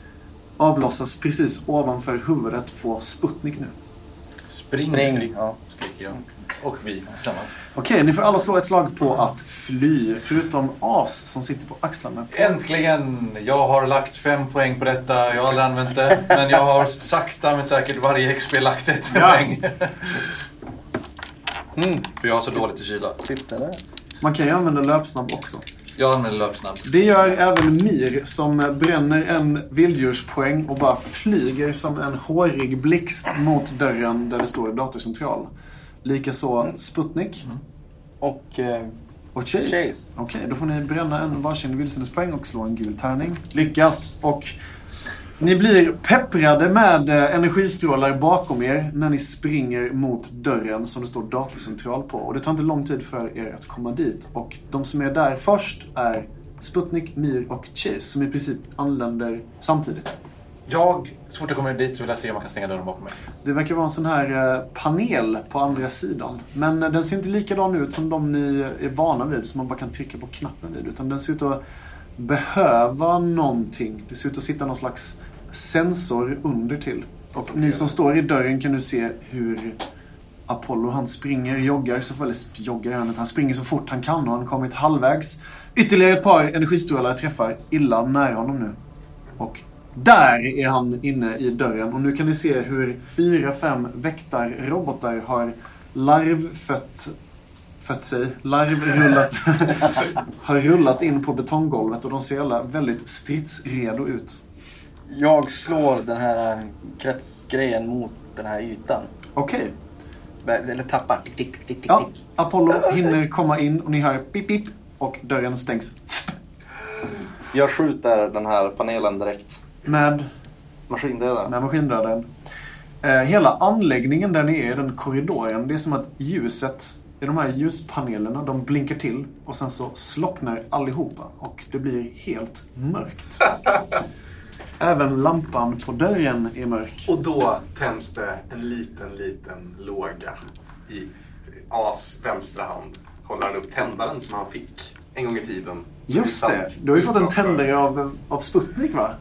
[0.57, 3.67] avlossas precis ovanför huvudet på Sputnik nu.
[4.47, 5.15] Spring, Spring.
[5.15, 5.55] skrik, Ja.
[5.79, 6.13] skriker jag.
[6.63, 7.47] Och vi tillsammans.
[7.75, 11.75] Okej, ni får alla slå ett slag på att fly, förutom As som sitter på
[11.79, 12.25] axlarna.
[12.35, 13.37] Äntligen!
[13.41, 15.35] Jag har lagt fem poäng på detta.
[15.35, 16.19] Jag har aldrig använt det.
[16.29, 19.31] Men jag har sakta men säkert varje XP lagt ett Ja.
[19.31, 19.61] poäng.
[21.75, 23.07] Mm, För jag har så dåligt i kyla.
[23.27, 23.71] titta där.
[24.21, 25.57] Man kan ju använda löpsnabb också.
[25.97, 26.75] Jag använder löpsnabb.
[26.91, 33.27] Det gör även Mir som bränner en vilddjurspoäng och bara flyger som en hårig blixt
[33.39, 35.47] mot dörren där det står datorcentral.
[36.03, 37.45] Likaså Sputnik
[38.19, 38.87] Och eh,
[39.33, 39.67] och Chase.
[39.87, 40.13] Chase.
[40.17, 43.37] Okej, då får ni bränna en varsin vilsenhetspoäng och slå en gul tärning.
[43.51, 44.19] Lyckas!
[44.21, 44.45] Och
[45.39, 51.07] ni blir pepprade med eh, energistrålar bakom er när ni springer mot dörren som det
[51.07, 52.17] står datorcentral på.
[52.17, 54.27] Och det tar inte lång tid för er att komma dit.
[54.33, 56.27] Och de som är där först är
[56.59, 60.17] Sputnik, Mir och Chase som i princip anländer samtidigt.
[60.65, 62.85] Jag, så fort jag kommer dit så vill jag se om man kan stänga dörren
[62.85, 63.13] bakom mig.
[63.43, 66.39] Det verkar vara en sån här eh, panel på andra sidan.
[66.53, 69.67] Men eh, den ser inte likadan ut som de ni är vana vid, som man
[69.67, 70.87] bara kan trycka på knappen vid.
[70.87, 71.63] Utan den ser ut att
[72.17, 74.03] behöva någonting.
[74.09, 75.19] Det ser ut att sitta någon slags
[75.51, 77.05] sensor under till.
[77.33, 79.75] Och ni som står i dörren kan nu se hur
[80.45, 84.37] Apollo, han springer, joggar, så, eller joggar han han springer så fort han kan och
[84.37, 85.41] han kommit halvvägs.
[85.75, 88.69] Ytterligare ett par energistrålar träffar illa nära honom nu.
[89.37, 89.61] Och
[89.95, 95.21] där är han inne i dörren och nu kan ni se hur fyra, fem väktarrobotar
[95.25, 95.53] har
[95.93, 97.09] larvfött
[97.83, 99.33] fött sig, larvrullat,
[100.41, 104.41] har rullat in på betonggolvet och de ser alla väldigt stridsredo ut.
[105.09, 106.63] jag slår den här eh,
[106.99, 109.01] kretsgrejen mot den här ytan.
[109.33, 109.73] Okej,
[110.47, 111.21] Eller tappar.
[111.23, 112.25] Tick, tick, tick, tick, ja, tick.
[112.35, 114.63] Apollo hinner komma in och ni hör pip pip
[114.97, 115.91] och dörren stängs.
[117.53, 119.61] Jag skjuter den här panelen direkt.
[119.81, 120.23] Med
[120.87, 121.51] Maskindödaren.
[121.51, 122.25] med maskindöden.
[123.01, 127.25] Eh, hela anläggningen där ni är i den korridoren, det är som att ljuset i
[127.25, 132.67] de här ljuspanelerna, de blinkar till och sen så slocknar allihopa och det blir helt
[132.75, 133.39] mörkt.
[134.79, 137.05] Även lampan på dörren är mörk.
[137.07, 140.33] Och då tänds det en liten, liten låga
[140.89, 141.07] i
[141.69, 142.97] As vänstra hand.
[143.23, 145.85] Håller han upp tändaren som han fick en gång i tiden.
[146.05, 149.15] Just det, du har ju fått en tändare av, av Sputnik va?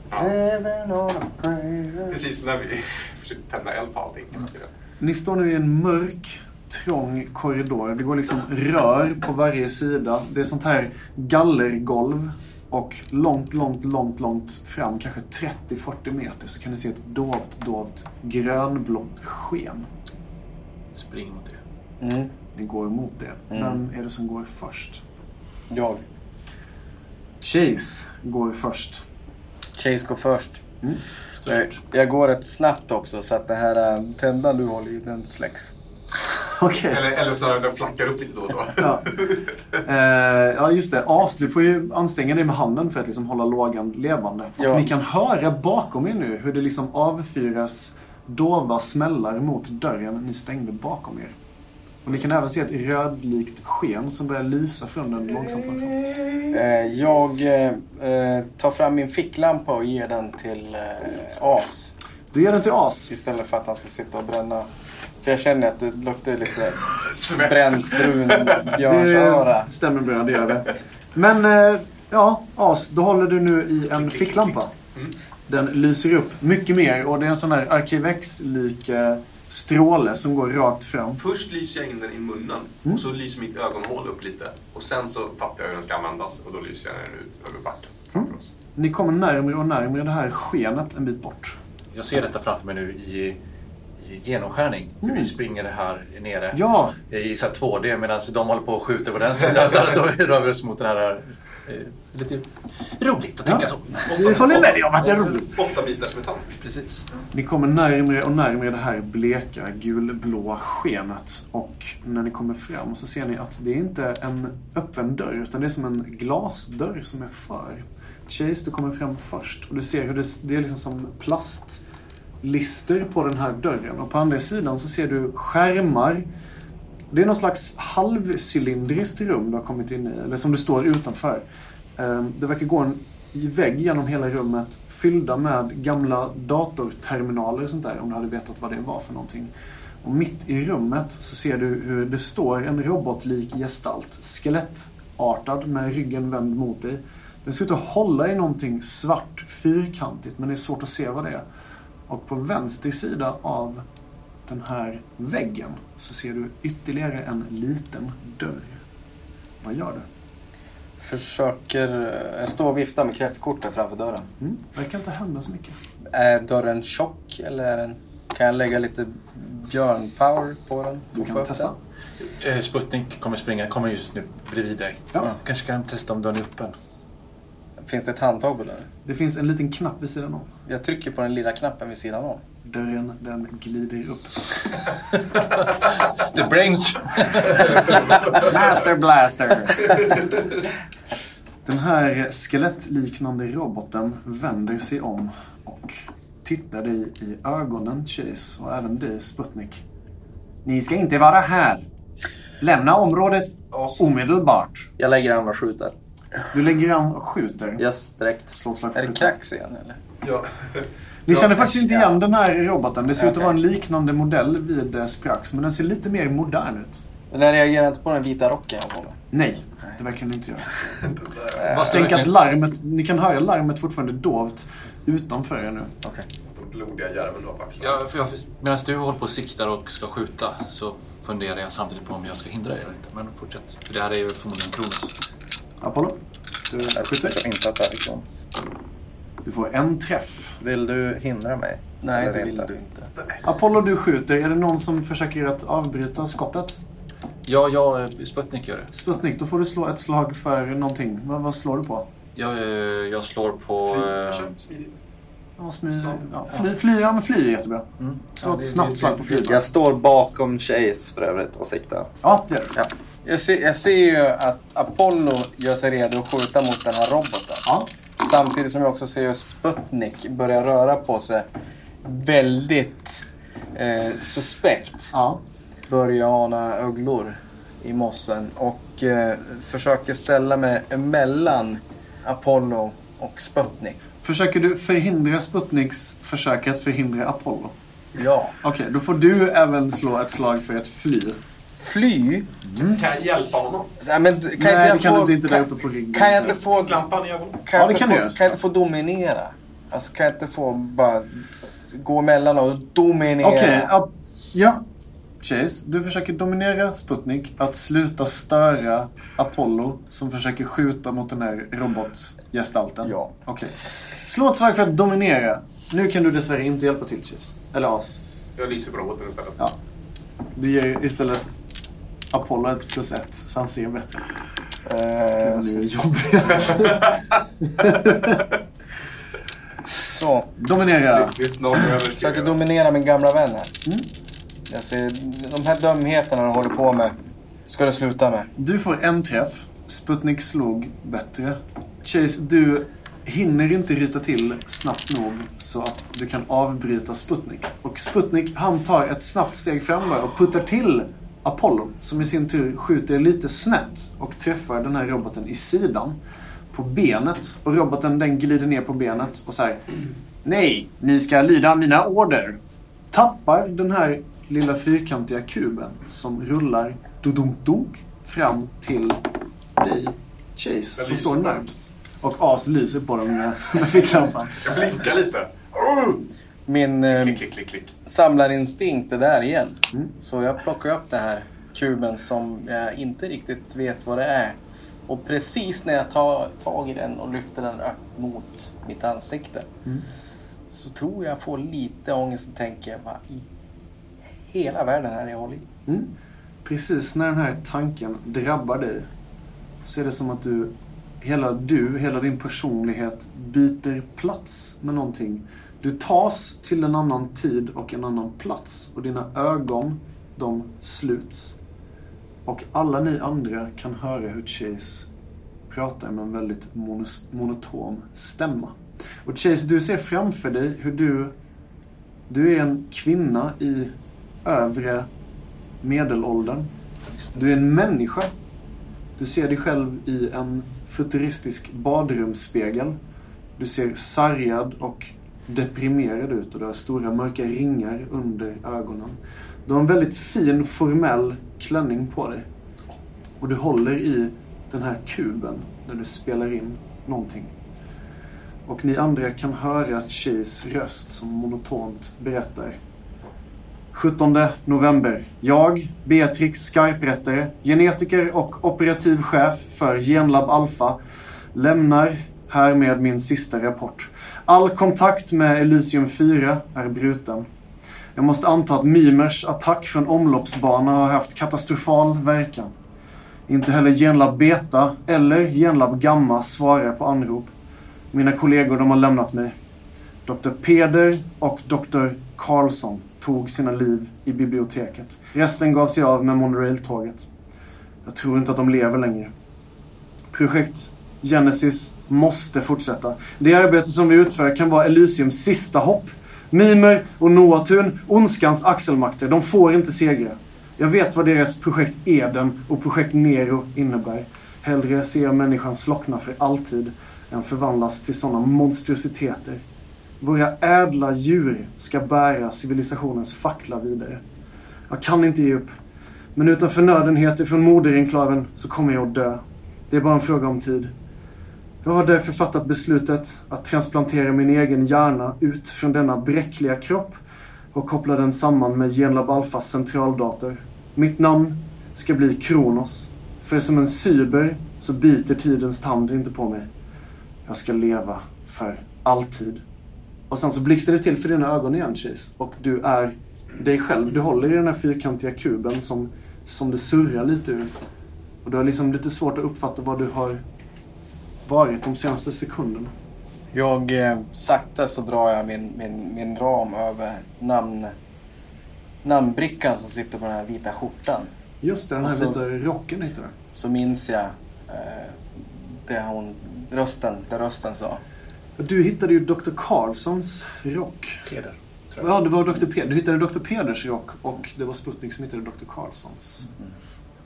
[2.10, 2.80] Precis när vi
[3.20, 4.24] försökte tända eld på allting.
[4.98, 6.40] Ni står nu i en mörk,
[6.85, 7.94] trång korridor.
[7.94, 10.22] Det går liksom rör på varje sida.
[10.30, 12.30] Det är sånt här gallergolv.
[12.70, 15.20] Och långt, långt, långt, långt fram, kanske
[15.68, 19.87] 30-40 meter, så kan ni se ett dovt, dovt grönblått sken.
[20.92, 21.50] Spring mot
[22.00, 22.16] det.
[22.16, 22.28] Mm.
[22.56, 23.54] Ni går emot det.
[23.56, 23.62] Mm.
[23.62, 25.02] Vem är det som går först?
[25.68, 25.96] Jag.
[27.40, 29.04] Chase går först.
[29.76, 30.62] Chase går först.
[30.82, 30.94] Mm.
[31.46, 31.58] Eh,
[31.92, 35.26] Jag går rätt snabbt också så att den här eh, tändan du håller i, den
[35.26, 35.72] släcks.
[36.62, 36.90] Okej.
[36.98, 38.64] Eller, eller snarare den flackar upp lite då och då.
[38.77, 39.01] Ja.
[39.88, 39.96] Eh,
[40.57, 41.05] ja, just det.
[41.07, 44.44] As, du får ju anstränga dig med handen för att liksom hålla lågan levande.
[44.44, 44.77] Och Ja.
[44.79, 47.96] ni kan höra bakom er nu hur det liksom avfyras
[48.27, 51.29] dova smällar mot dörren ni stängde bakom er.
[52.05, 55.92] Och ni kan även se ett rödlikt sken som börjar lysa från den långsamt, långsamt.
[56.57, 57.70] Eh, jag eh,
[58.11, 61.94] eh, tar fram min ficklampa och ger den till eh, As.
[62.33, 63.12] Du ger den till As.
[63.12, 64.62] Istället för att han ska sitta och bränna.
[65.22, 66.72] För jag känner att det luktar lite
[67.48, 68.28] bränt brun
[68.78, 69.62] björnsöra.
[69.62, 70.74] Det stämmer bra, det gör det.
[71.14, 71.80] Men, eh,
[72.11, 74.62] ja, As, då håller du nu i en ficklampa.
[75.46, 80.35] Den lyser upp mycket mer och det är en sån här Arkivex-lik eh, stråle som
[80.35, 81.16] går rakt fram.
[81.18, 82.94] Först lyser jag in den i munnen Mm.
[82.94, 84.44] och så lyser mitt ögonhål upp lite.
[84.74, 87.48] Och sen så fattar jag hur den ska användas och då lyser jag den ut
[87.50, 88.52] över backen oss.
[88.74, 91.56] Ni kommer närmare och närmare det här skenet en bit bort.
[91.94, 93.37] Jag ser detta framför mig nu i
[94.22, 94.90] genomskärning.
[95.01, 98.83] Hur vi springer här nere Ja, i så här 2D medan de håller på och
[98.83, 99.70] skjuter på den sidan.
[99.70, 101.20] Så, så rör vi oss mot den här...
[101.68, 101.75] Eh,
[102.12, 102.38] lite
[103.01, 103.77] roligt att tänka Ja.
[104.16, 104.22] så.
[104.22, 105.59] jag håller med dig om att det är roligt.
[105.59, 106.38] Åtta bitars mutant.
[106.62, 107.07] Precis.
[107.33, 111.44] Ni kommer närmare och närmare det här bleka gulblåa skenet.
[111.51, 115.42] Och när ni kommer fram så ser ni att det är inte en öppen dörr
[115.48, 117.85] utan det är som en glasdörr som är för.
[118.29, 121.07] Chase, du kommer fram först och du ser hur det, det är liksom som
[122.42, 124.00] lister på den här dörren.
[124.00, 126.24] Och på andra sidan så ser du skärmar.
[127.11, 130.87] Det är någon slags halvcylindriskt rum du har kommit in i, eller som du står
[130.87, 131.42] utanför.
[131.96, 132.98] Ehm, det verkar gå en
[133.33, 138.62] vägg genom hela rummet fyllda med gamla datorterminaler och sånt där, om du hade vetat
[138.62, 139.48] vad det var för någonting.
[140.05, 145.94] Och mitt i rummet så ser du hur det står en robotlik gestalt, skelettartad med
[145.94, 146.98] ryggen vänd mot dig.
[147.44, 151.09] Den ser ut att hålla i någonting svart, fyrkantigt, men det är svårt att se
[151.09, 151.42] vad det är.
[152.12, 153.83] Och på vänster sida av
[154.48, 158.61] den här väggen så ser du ytterligare en liten dörr.
[159.64, 160.01] Vad gör du?
[161.03, 161.88] Försöker...
[162.35, 164.20] eh, Jag står och viftar med kretskorten framför dörren.
[164.40, 164.57] Mm.
[164.75, 165.75] Verkar inte hända så mycket.
[166.12, 167.94] Är dörren tjock eller är den...
[168.37, 169.07] Kan jag lägga lite
[169.70, 171.01] björnpower på den?
[171.12, 171.75] Du kan testa.
[172.46, 174.96] Eh, Sputnik kommer springa, kommer just nu bredvid dig.
[175.12, 175.25] Ja.
[175.44, 176.75] Kanske kan testa om dörren är öppen.
[177.87, 178.81] Finns det ett handtag på dörren?
[179.05, 180.40] Det finns en liten knapp vid sidan om.
[180.68, 182.38] Jag trycker på den lilla knappen vid sidan om.
[182.64, 184.23] Dörren den glider upp.
[186.35, 186.95] The brains...
[188.53, 189.59] Master Blaster!
[191.66, 195.31] Den här skelettliknande roboten vänder sig om
[195.64, 195.95] och
[196.42, 199.85] tittar dig i ögonen, Chase, och även dig, Sputnik.
[200.64, 201.85] Ni ska inte vara här.
[202.61, 203.45] Lämna området
[204.01, 204.88] omedelbart.
[204.97, 205.90] Jag lägger an och skjuter.
[206.55, 207.77] Du lägger an och skjuter.
[207.81, 208.51] Yes, direkt.
[208.51, 209.97] Slå slag för Är det krax igen eller?
[210.27, 210.45] Ja.
[211.25, 213.07] Ni känner faktiskt inte igen den här roboten.
[213.07, 216.11] Det ser ut att vara en liknande modell vid eh, Sprax, men den ser lite
[216.11, 217.03] mer modern ut.
[217.33, 219.12] Men jag reagerar inte på den vita rocken jag har på mig.
[219.31, 219.64] Nej,
[219.99, 220.61] det verkar ni inte göra.
[221.77, 224.66] Vad står Tänk att larmet, ni kan höra larmet fortfarande dovt
[225.07, 225.81] utanför er nu.
[226.07, 226.25] Okej.
[226.71, 227.97] Blodiga järven du har på axlarna.
[228.01, 228.27] Ja, för jag,
[228.61, 232.25] medan du håller på och siktar och ska skjuta så funderar jag samtidigt på om
[232.25, 233.09] jag ska hindra dig eller inte.
[233.14, 233.79] Men fortsätt.
[233.85, 235.35] För det här är ju förmodligen Kronos.
[235.83, 236.16] Apollo,
[236.73, 237.47] du skjuter.
[237.47, 238.23] inte att det är liksom.
[239.45, 240.53] Du får en träff.
[240.62, 241.79] Vill du hindra mig?
[242.01, 242.66] Nej, Eller det vill inte?
[242.66, 243.03] du inte.
[243.45, 244.35] Apollo, du skjuter.
[244.37, 246.81] Är det någon som försöker att avbryta skottet?
[247.47, 248.92] Ja, jag, Sputnik gör det.
[248.92, 251.21] Sputnik, då får du slå ett slag för någonting.
[251.25, 252.07] Vad, vad slår du på?
[252.35, 252.64] Jag, eh,
[253.12, 253.95] jag slår på...
[254.68, 254.83] Fly, eh.
[255.59, 255.90] Ja, smy,
[256.33, 257.83] ja, fly, fly, ja, men fly är jättebra.
[258.01, 258.18] Mm.
[258.35, 259.37] Slå Ja, ett snabbt slag på fly.
[259.49, 262.07] Jag står bakom Chase för övrigt och siktar.
[262.23, 262.68] Ja, det gör du.
[262.77, 262.83] Ja.
[263.24, 267.11] Jag ser, jag ser ju att Apollo gör sig redo att skjuta mot den här
[267.11, 267.56] roboten.
[267.66, 267.87] Ja.
[268.30, 271.42] Samtidigt som jag också ser hur Sputnik börjar röra på sig
[272.06, 273.24] väldigt
[273.74, 275.11] eh, suspekt.
[275.12, 275.40] ja.
[275.88, 277.37] Börjar ana öglor
[277.82, 281.78] i mossen och eh, försöker ställa mig emellan
[282.24, 283.96] Apollo och Sputnik.
[284.20, 287.70] Försöker du förhindra Sputniks försök att förhindra Apollo?
[288.24, 288.50] Ja.
[288.62, 291.20] Okej, då får du även slå ett slag för ett fly.
[291.83, 292.45] Fly?
[292.79, 293.87] Kan jag hjälpa honom?
[293.99, 295.88] Så men, kan Nej, inte det jag kan få, du inte där kan, uppe på
[295.88, 296.14] ryggen.
[296.14, 296.83] kan jag inte få...
[296.83, 297.53] Lampan i ögonen?
[297.53, 298.31] Kan Ja, jag det inte kan få, du göra.
[298.31, 299.40] Kan jag inte få dominera?
[299.90, 301.23] Alltså kan jag inte få bara
[302.03, 303.49] gå emellan och dominera?
[303.49, 304.09] Okej, ja.
[304.53, 304.83] ja.
[305.40, 311.66] Chase, du försöker dominera Sputnik att sluta störa Apollo som försöker skjuta mot den här
[311.73, 313.09] robotgestalten.
[313.11, 313.31] Ja.
[313.45, 313.68] Okej.
[314.27, 315.59] Slå ett slag för att dominera.
[315.92, 317.53] Nu kan du dessvärre inte hjälpa till Chase.
[317.75, 318.18] Eller As.
[318.59, 319.53] Jag lyser på roboten istället.
[319.59, 319.71] Ja.
[320.55, 321.49] Du ger istället
[322.33, 324.18] Apollo ett plus ett, så han ser bättre.
[324.90, 326.45] Eh, Det är jobbigt.
[330.14, 331.16] så, Dominera.
[331.18, 333.66] Är försöker dominera min gamla vän här.
[333.87, 333.99] Mm.
[334.73, 335.11] Jag ser,
[335.57, 337.11] de här dumheterna de håller på med
[337.64, 338.42] ska det sluta med.
[338.57, 339.66] Du får en träff.
[339.87, 341.57] Sputnik slog bättre.
[342.03, 342.87] Chase, du
[343.25, 347.61] hinner inte ryta till snabbt nog så att du kan avbryta Sputnik.
[347.83, 351.03] Och Sputnik, han tar ett snabbt steg fram och puttar till
[351.42, 356.14] Apollo, som i sin tur skjuter lite snett och träffar den här roboten i sidan
[356.72, 357.59] på benet.
[357.64, 359.78] Och roboten den glider ner på benet och säger
[360.44, 362.57] Nej, ni ska lyda mina order.
[363.11, 369.12] Tappar den här lilla fyrkantiga kuben som rullar dudunk fram till
[369.74, 370.09] dig,
[370.57, 371.92] Chase, som står närmst.
[372.20, 374.48] Och As lyser på dem med, med ficklampan.
[374.64, 375.48] Jag blinkar lite.
[375.72, 376.14] Oh!
[376.66, 377.94] Min eh, Klick, klick, klick, klick.
[378.05, 379.68] samlarinstinkt är där igen.
[379.94, 380.09] Mm.
[380.20, 381.44] Så jag plockar upp den här
[381.75, 384.53] kuben som jag inte riktigt vet vad det är.
[385.07, 389.62] Och precis när jag tar tag i den och lyfter den upp mot mitt ansikte.
[390.68, 393.40] Så tror jag får lite ångest och tänker vad i
[394.46, 395.61] hela världen är det jag håller i?
[395.87, 396.07] Mm.
[396.64, 399.03] Precis när den här tanken drabbar dig
[399.83, 400.68] så är det som att du,
[401.20, 405.42] hela du, hela din personlighet byter plats med någonting.
[405.83, 410.01] Du tas till en annan tid och en annan plats och dina ögon,
[410.37, 411.57] de sluts.
[412.45, 415.07] Och alla ni andra kan höra hur Chase
[415.71, 418.68] pratar med en väldigt monoton monotom stämma.
[419.27, 421.33] Och Chase, du ser framför dig hur du,
[422.29, 423.88] du är en kvinna i
[424.45, 425.05] övre
[425.81, 426.64] medelåldern.
[427.38, 428.23] Du är en människa.
[429.18, 432.95] Du ser dig själv i en futuristisk badrumsspegel.
[433.59, 435.14] Du ser sargad och
[435.46, 439.11] deprimerad ut och du har stora mörka ringar under ögonen.
[439.66, 442.40] Du har en väldigt fin formell klänning på dig.
[443.40, 444.31] Och du håller i
[444.70, 445.55] den här kuben
[445.88, 447.44] när du spelar in någonting.
[448.66, 452.76] Och ni andra kan höra Chase röst som monotont berättar
[453.92, 455.24] 17 november.
[455.40, 460.98] Jag, Beatrix Skarprättare, genetiker och operativ chef för Genlab Alpha,
[461.52, 462.16] lämnar
[462.48, 464.11] härmed min sista rapport.
[464.44, 467.44] All kontakt med Elysium 4 är bruten.
[468.14, 472.68] Jag måste anta att Mimers attack från omloppsbana har haft katastrofal verkan.
[473.48, 477.44] Inte heller Genlab Beta eller Genlab Gamma svarar på anrop.
[478.11, 479.55] Mina kollegor de har lämnat mig.
[480.26, 480.50] Dr.
[480.62, 482.09] Peder och Dr.
[482.37, 485.20] Karlsson tog sina liv i biblioteket.
[485.33, 487.26] Resten gav sig av med monorail-tåget.
[488.05, 489.31] Jag tror inte att de lever längre.
[490.33, 493.14] Projekt Genesis måste fortsätta.
[493.38, 496.04] Det arbete som vi utför kan vara Elysiums sista hopp.
[496.50, 500.30] Mimer och Noatun, ondskans axelmakter, de får inte segra.
[500.76, 504.24] Jag vet vad deras projekt Eden och projekt Nero innebär.
[504.62, 506.92] Hellre ser jag människan slockna för alltid
[507.30, 509.58] än förvandlas till sådana monstruositeter.
[510.20, 514.18] Våra ädla djur ska bära civilisationens fackla vidare.
[514.88, 515.68] Jag kan inte ge upp.
[516.35, 519.38] Men utan förnödenheter från moderenklaven så kommer jag att dö.
[519.90, 520.88] Det är bara en fråga om tid.
[521.85, 527.14] Jag har därför fattat beslutet att transplantera min egen hjärna ut från denna bräckliga kropp
[527.73, 530.57] och koppla den samman med Genlab Alphas centraldator.
[530.95, 531.55] Mitt namn
[531.92, 533.11] ska bli Kronos.
[533.40, 536.66] För som en cyber så biter tidens tand inte på mig.
[537.47, 539.61] Jag ska leva för alltid.
[540.29, 542.33] Och sen så blixtrar det till för dina ögon igen, Chase.
[542.37, 543.16] Och du är
[543.61, 544.12] dig själv.
[544.12, 546.09] Du håller i den här fyrkantiga kuben som,
[546.45, 547.66] som det surrar lite ur.
[548.45, 550.38] Och du har liksom lite svårt att uppfatta vad du har
[551.48, 552.88] varit de senaste sekunderna.
[553.52, 557.87] Jag eh, sakta så drar jag min, min, min ram över namn,
[559.02, 561.20] namnbrickan som sitter på den här vita skjortan.
[561.61, 563.28] Just det, den här så- vita rocken heter det.
[563.52, 564.24] Så minns jag
[564.68, 565.11] eh,
[565.87, 566.35] det hon,
[566.70, 567.98] rösten, det rösten sa.
[568.57, 569.50] Du hittade ju Dr.
[569.57, 571.20] Carlsons rock.
[571.31, 571.55] Peder.
[572.05, 572.66] Ja, det var Dr.
[572.66, 572.88] Peder.
[572.88, 573.38] Du hittade Dr.
[573.38, 575.64] Peders rock och det var Sputnik som hittade Dr.
[575.68, 576.46] Carlsons.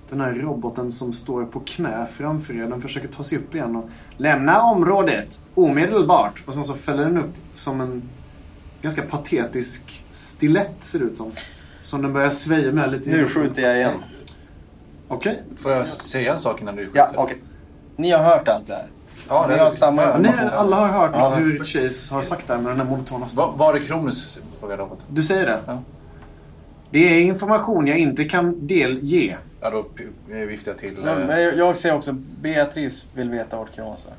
[0.09, 3.77] Den här roboten som står på knä framför er, den försöker ta sig upp igen
[3.77, 6.43] och lämna området omedelbart.
[6.47, 8.03] Och sen så fäller den upp som en
[8.83, 11.33] ganska patetisk stilett ser det ut som.
[11.83, 13.11] Som den börjar sväja med lite.
[13.11, 13.95] Nu skjuter jag igen.
[15.09, 15.43] Okej.
[15.57, 16.99] Får jag säga en sak innan du skjuter?
[16.99, 17.39] Ja, okej.
[17.97, 18.87] Ni har hört allt det här?
[19.29, 21.35] Ja, Ni har samma ja, Ni alla har hört Ja.
[21.35, 23.59] hur Chase har sagt det här med den här monotona stämman.
[23.59, 24.41] Var, var är Kronos?
[24.61, 25.07] Frågar roboten.
[25.11, 25.61] Du säger det?
[25.67, 25.83] Ja.
[26.91, 29.37] Det är information jag inte kan delge.
[29.61, 29.87] Ja, då
[30.47, 30.97] viftar jag till.
[31.05, 34.13] Ja, eh, men jag, jag säger också Beatrice vill veta vart Kronos är.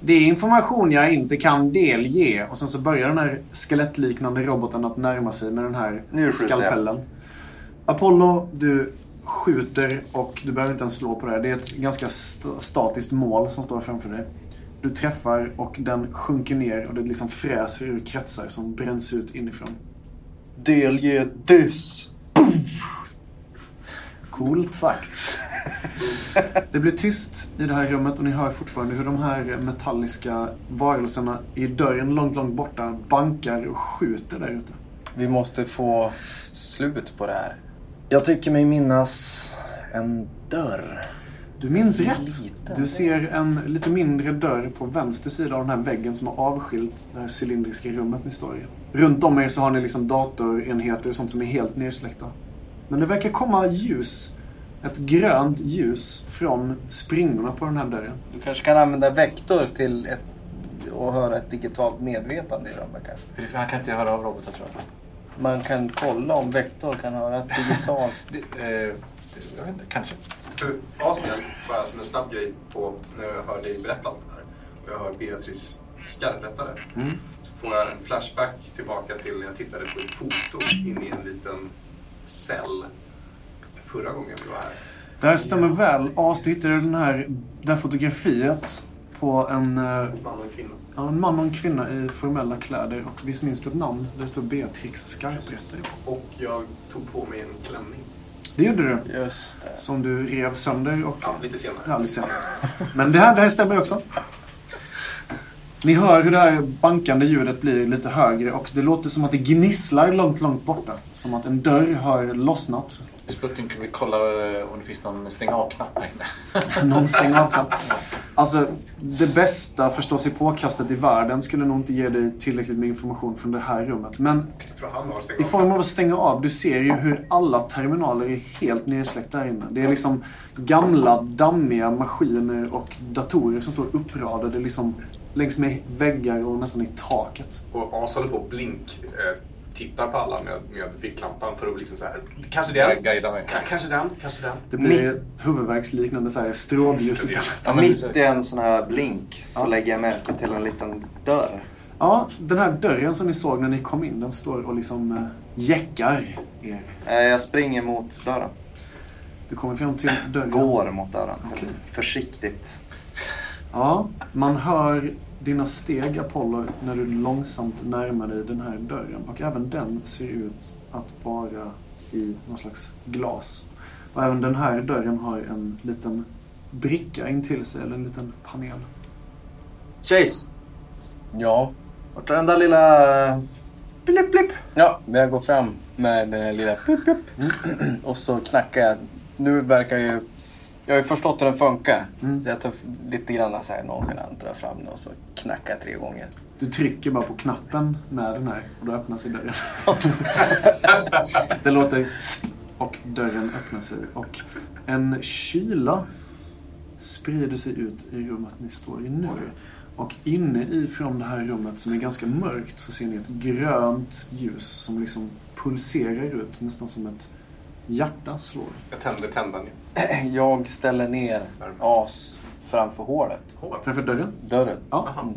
[0.00, 2.46] Det är information jag inte kan delge.
[2.50, 6.32] Och sen så börjar den här skelettliknande roboten att närma sig med den här Nu
[6.32, 6.60] skjuter jag.
[6.60, 7.00] skalpellen.
[7.86, 8.92] Apollo, du
[9.24, 11.40] skjuter och du behöver inte ens slå på det.
[11.42, 14.24] Det är ett ganska st- statiskt mål som står framför dig.
[14.82, 19.34] Du träffar och den sjunker ner och det liksom fräser ur kretsar som bränns ut
[19.34, 19.68] inifrån.
[20.64, 22.10] Delge dys.
[24.36, 25.38] Coolt sagt.
[26.72, 30.48] Det blir tyst i det här rummet och ni hör fortfarande hur de här metalliska
[30.70, 34.72] varelserna i dörren långt, långt borta bankar och skjuter där ute.
[35.14, 36.10] Vi måste få
[36.52, 37.56] slut på det här.
[38.08, 39.56] Jag tycker mig minnas
[39.92, 41.00] en dörr.
[41.60, 42.76] Du minns rätt.
[42.76, 46.34] Du ser en lite mindre dörr på vänster sida av den här väggen som har
[46.34, 48.60] avskilt det här cylindriska rummet ni står i.
[48.98, 52.26] Runt om er så har ni liksom datorenheter och sånt som är helt nedsläckta.
[52.88, 54.32] Men det verkar komma ljus.
[54.82, 58.12] Ett grönt ljus från springorna på den här dörren.
[58.34, 60.20] Du kanske kan använda vektor till ett,
[60.92, 63.56] och höra ett digitalt medvetande i rummet kanske.
[63.56, 64.82] Han kan inte höra av robotar tror jag.
[65.42, 68.12] Man kan kolla om vektor kan höra ett digitalt...
[68.30, 68.94] Det, eh,
[69.56, 70.14] jag vet inte, kanske.
[70.56, 74.34] För Asniel, bara som en snabb grej på när jag hör dig berätta allt det
[74.34, 74.42] här
[74.84, 76.80] och jag hör Beatrice skarvrätta det.
[77.42, 81.10] Så får jag en flashback tillbaka till när jag tittade på ett foto in i
[81.10, 81.70] en liten
[82.28, 82.84] cell
[83.84, 84.70] förra gången vi var här.
[85.20, 86.10] Det här stämmer väl.
[86.16, 87.26] As, du hittade den här,
[87.62, 88.84] det här fotografiet
[89.20, 90.74] på en, eh, Man och en kvinna.
[90.96, 93.04] ja, en man och en kvinna i formella kläder.
[93.14, 94.06] Och visst minns du ett namn?
[94.18, 95.78] Det står Beatrix Skarprätter.
[96.04, 98.00] Och jag tog på mig en klänning.
[98.56, 99.18] Det gjorde du.
[99.18, 99.76] Just det.
[99.80, 101.16] Som du rev sönder och...
[101.22, 101.82] Ja, lite senare.
[101.86, 102.30] Ja, lite senare.
[102.94, 104.02] Men det här, det här stämmer också.
[105.84, 109.30] Ni hör hur det här bankande ljudet blir lite högre och det låter som att
[109.30, 110.92] det gnisslar långt, långt borta.
[111.12, 113.02] Som att en dörr har lossnat.
[113.26, 116.94] Splutting, kan vi kolla eh, om det finns någon stänga av-knapp här inne?
[116.94, 117.66] Någon stänger av den.
[118.34, 118.66] Alltså,
[119.00, 123.36] det bästa förstås i påkastet i världen skulle nog inte ge dig tillräckligt med information
[123.36, 124.18] från det här rummet.
[124.18, 124.46] Men
[125.38, 129.38] i form av att stänga av, du ser ju hur alla terminaler är helt nedsläckta
[129.38, 129.64] här inne.
[129.70, 130.24] Det är liksom
[130.56, 134.94] gamla, dammiga maskiner och datorer som står uppradade liksom
[135.36, 137.62] längs med väggar och nästan i taket.
[137.72, 139.00] Och As håller på och blink.
[139.04, 139.42] Eh,
[139.74, 142.20] tittar på alla med, med ficklampan för att liksom så här.
[142.50, 143.02] Kanske den.
[143.02, 143.44] Guida mig.
[143.48, 144.10] Ka- Kanske den.
[144.22, 144.56] Kanske den.
[144.70, 147.62] Det blir ett huvudvärksliknande så här strålljus istället.
[147.66, 151.64] Ja, Mitt i en sån här blink så lägger jag märke till en liten dörr.
[151.98, 155.12] Ja, den här dörren som ni såg när ni kom in, den står och liksom
[155.16, 155.22] eh,
[155.54, 156.24] jäckar
[156.62, 156.82] er.
[157.06, 158.50] Eh, Jag springer mot dörren.
[159.48, 160.50] Du kommer fram till dörren.
[160.50, 161.38] Går mot dörren.
[161.52, 161.68] Okej.
[161.92, 162.80] Försiktigt.
[163.72, 165.14] Ja, man hör
[165.46, 169.22] dina steg Apollo när du långsamt närmar dig den här dörren.
[169.28, 171.70] Och även den ser ut att vara
[172.12, 173.66] i någon slags glas.
[174.14, 176.24] Och även den här dörren har en liten
[176.70, 178.78] bricka intill sig, eller en liten panel.
[180.02, 180.48] Chase!
[181.38, 181.70] Ja.
[182.14, 183.26] Vart är den där lilla...
[183.28, 183.40] eh,
[184.04, 184.52] Blipp, blipp.
[184.74, 187.30] Ja, men jag går fram med den här lilla plupp, plupp.
[188.04, 188.96] Och så knackar jag.
[189.36, 190.20] Nu verkar ju...
[190.86, 192.06] Jag har ju förstått hur den funkar.
[192.22, 192.40] Mm.
[192.40, 192.72] Så jag tar
[193.10, 196.26] lite grann så här nonchalant drar fram den och så knackar jag tre gånger.
[196.58, 199.54] Du trycker bara på knappen med den här och då öppnar sig dörren.
[201.62, 202.06] det låter
[202.78, 203.98] och dörren öppnar sig.
[204.14, 204.40] Och
[204.86, 206.06] en kyla
[206.96, 209.28] sprider sig ut i rummet ni står i nu.
[209.96, 213.28] Och inne i från det här rummet som är ganska mörkt så ser ni ett
[213.28, 217.30] grönt ljus som liksom pulserar ut nästan som ett
[217.86, 218.64] hjärta slår.
[218.90, 219.66] Jag tänder tändaren.
[220.32, 221.42] Jag ställer ner
[221.80, 223.56] as framför hålet.
[223.82, 224.32] Framför dörren?
[224.42, 224.78] Dörren.
[224.90, 225.14] Ja.
[225.22, 225.34] Mm.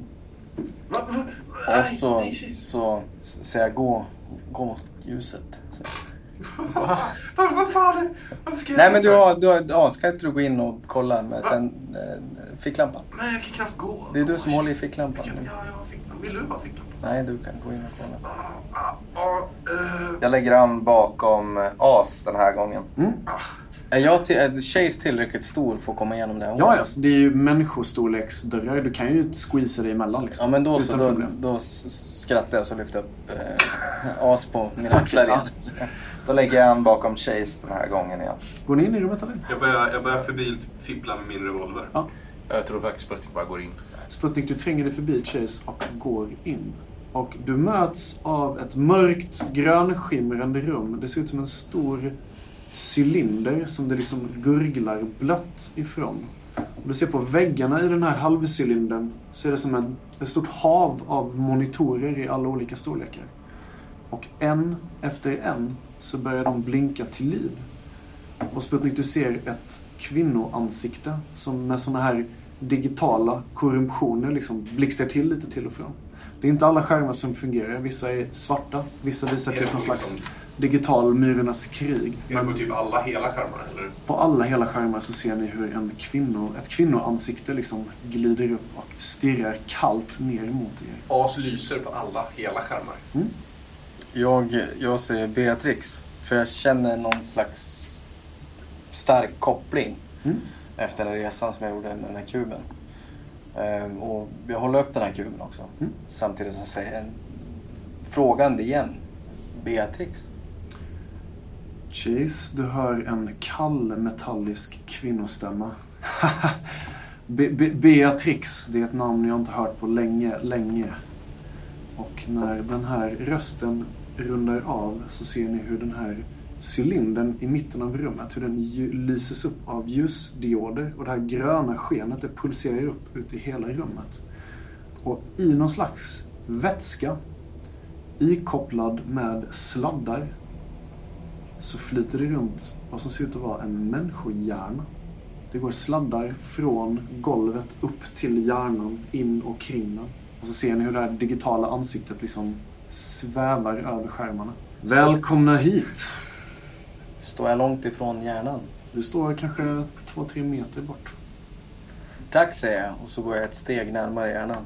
[1.82, 4.06] Och så, så säger jag gå,
[4.52, 5.60] gå mot ljuset.
[5.72, 5.84] Så.
[7.36, 8.10] Vad vad fan?
[8.46, 10.60] Varför ska jag Nej men du har, du har, ja, ska inte du gå in
[10.60, 13.02] och kolla med den eh, ficklampan?
[13.18, 14.08] Nej, jag kan knappt gå.
[14.14, 15.46] Det är du som håller i ficklampan Ja, nu.
[15.46, 16.22] jag har ficklampan.
[16.22, 16.89] Vill du ha ficklampan?
[17.02, 19.48] Nej, du kan gå in och kolla.
[20.22, 22.84] Jag lägger an bakom eh, As den här gången.
[23.90, 27.00] Är, jag till, är Chase tillräckligt stor för att komma igenom det här Ja, alltså,
[27.00, 28.82] det är ju människostorleksdörrar.
[28.82, 30.46] Du kan ju squeeza dig emellan liksom.
[30.46, 34.72] Ja men då så, då, då skrattar jag så lyfter jag upp eh, as på
[34.76, 35.40] mina axlar igen.
[36.26, 38.36] Då lägger jag an bakom Chase den här gången igen.
[38.68, 39.38] Går ni in i rummet eller?
[39.50, 41.90] Jag börjar, jag börjar febrilt fippla med min revolver.
[41.94, 42.08] Ja.
[42.50, 43.72] Jag tror faktiskt Splutting bara går in.
[44.08, 46.74] Sputnik, du tränger dig förbi Chase och går in.
[47.12, 50.98] Och du möts av ett mörkt grönskimrande rum.
[51.02, 52.14] Det ser ut som en stor
[52.98, 56.16] cylinder som det liksom gurglar blött ifrån.
[56.56, 60.28] Och du ser på väggarna i den här halvcylindern så är det som en, ett
[60.28, 63.24] stort hav av monitorer i alla olika storlekar.
[64.10, 67.52] Och en efter en så börjar de blinka till liv.
[68.54, 72.26] Och Sputnik, du ser ett kvinnoansikte som med sådana här
[72.60, 75.92] digitala korruptioner liksom blixtrar till lite till och från.
[76.42, 77.80] Det är inte alla skärmar som fungerar.
[77.80, 82.18] Vissa är svarta, vissa visar typ någon slags liksom- digital Myrornas krig.
[82.30, 83.90] Är det på typ alla hela skärmar eller?
[84.06, 88.62] på alla hela skärmar så ser ni hur en kvinno, ett kvinnoansikte liksom glider upp
[88.76, 90.96] och stirrar kallt ner mot er.
[91.08, 92.96] As lyser på alla hela skärmar.
[94.14, 96.06] Jag, jag säger Beatrix.
[96.24, 97.98] För jag känner någon slags
[98.92, 99.96] stark koppling.
[100.24, 100.38] Mm.
[100.78, 102.62] Efter den resan som jag gjorde med den här kuben.
[103.60, 105.62] Ehm, och jag håller upp den här kuben också.
[105.80, 105.94] Mm.
[106.08, 107.12] Samtidigt som jag säger en
[108.04, 108.90] frågande igen.
[109.64, 110.28] Beatrix.
[111.92, 115.72] Chase, du hör en kall metallisk kvinnostämma.
[117.28, 120.94] Be- Be- Beatrix, det är ett namn jag inte hört på länge, länge.
[121.98, 123.86] Och när den här rösten
[124.18, 126.24] rundar av så ser ni hur den här
[126.60, 128.60] cylindern i mitten av rummet, hur den
[129.08, 133.68] lyses upp av ljusdioder och det här gröna skenet det pulserar upp ut i hela
[133.68, 134.26] rummet.
[135.04, 137.18] Och i någon slags vätska,
[138.20, 140.28] ikopplad med sladdar,
[141.60, 144.86] så flyter det runt vad som ser ut att vara en människohjärna.
[145.52, 150.06] Det går sladdar från golvet upp till hjärnan, in och kring den.
[150.42, 152.56] Och så ser ni hur det här digitala ansiktet liksom
[152.88, 154.54] svävar över skärmarna.
[154.82, 156.12] Välkomna hit!
[157.20, 158.60] Står jag långt ifrån hjärnan?
[158.94, 161.14] Du står kanske två, tre meter bort.
[162.32, 164.66] Tack säger jag och så går jag ett steg närmare hjärnan.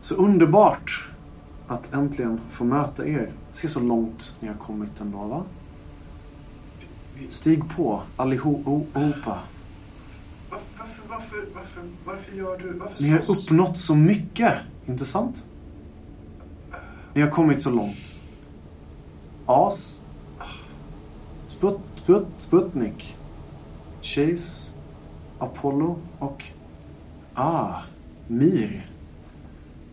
[0.00, 1.08] Så underbart
[1.66, 3.32] att äntligen få möta er.
[3.52, 5.44] Se så långt ni har kommit ändå, va?
[7.28, 9.38] Stig på, allihopa.
[10.50, 12.72] Varför, varför, varför, varför, varför gör du...
[12.72, 14.54] Varför Ni har uppnått så mycket,
[14.86, 15.44] inte sant?
[17.14, 18.16] Ni har kommit så långt.
[19.46, 19.99] As.
[21.50, 23.16] Sput, Sput, Sputnik.
[24.02, 24.70] Chase.
[25.38, 26.44] Apollo och...
[27.34, 27.74] Ah,
[28.26, 28.90] Mir.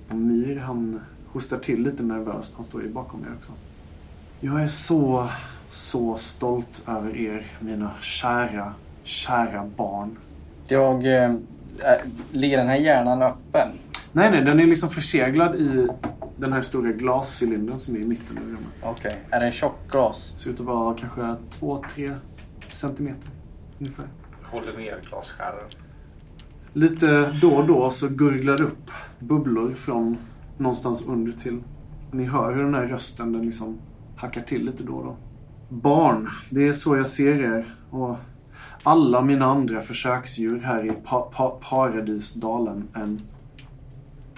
[0.09, 1.01] Och Mir, han
[1.31, 2.53] hostar till lite nervöst.
[2.55, 3.51] Han står ju bakom er också.
[4.39, 5.29] Jag är så,
[5.67, 10.17] så stolt över er, mina kära, kära barn.
[10.67, 11.23] Jag...
[11.23, 11.35] Äh,
[12.31, 13.67] ligger den här hjärnan öppen?
[14.17, 15.87] Nej, nej, den är liksom förseglad i
[16.37, 18.83] den här stora glascylindern som är i mitten av rummet.
[18.83, 19.21] Okej.
[19.29, 20.31] Är det en tjock glas?
[20.35, 21.21] Ser ut att vara kanske
[21.59, 22.15] 2-3
[22.69, 23.29] centimeter
[23.79, 24.05] ungefär.
[24.43, 25.69] Håller ner glasskäran.
[26.73, 30.17] Lite då och då så gurglar det upp bubblor från
[30.57, 31.63] någonstans under till.
[32.11, 33.77] Ni hör hur den här rösten den liksom
[34.15, 35.17] hackar till lite då och då.
[35.69, 37.75] Barn, det är så jag ser er.
[37.89, 38.15] Och
[38.83, 43.21] alla mina andra försöksdjur här i pa pa Paradisdalen än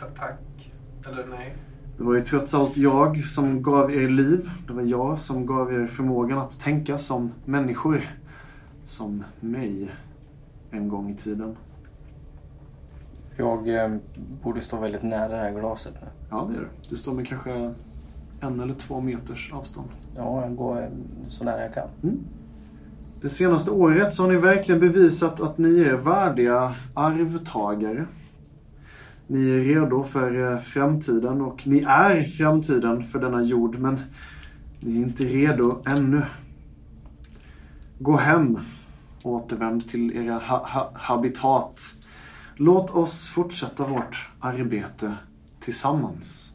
[0.08, 0.74] Tack.
[1.08, 1.56] Eller nej.
[1.98, 4.50] Det var ju trots allt jag som gav er liv.
[4.68, 8.02] Det var jag som gav er förmågan att tänka som människor.
[8.84, 9.92] Som mig.
[10.72, 11.56] En gång i tiden.
[13.38, 13.96] Jag eh,
[14.44, 16.08] borde stå väldigt nära det här glaset nu.
[16.30, 16.90] Ja, det gör du.
[16.90, 17.74] Du står med kanske
[18.42, 19.90] en eller två meters avstånd.
[20.16, 20.90] Ja, jag går eh,
[21.28, 21.88] så nära jag kan.
[23.22, 28.06] Det senaste året så har ni verkligen bevisat att ni är värdiga arvtagare.
[29.32, 34.00] Ni är redo för eh, framtiden och ni är framtiden för denna jord, men
[34.80, 36.22] ni är inte redo ännu.
[38.00, 38.60] Gå hem.
[39.24, 41.82] Återvänd till era ha ha habitat.
[42.56, 45.14] Låt oss fortsätta vårt arbete
[45.60, 46.52] tillsammans.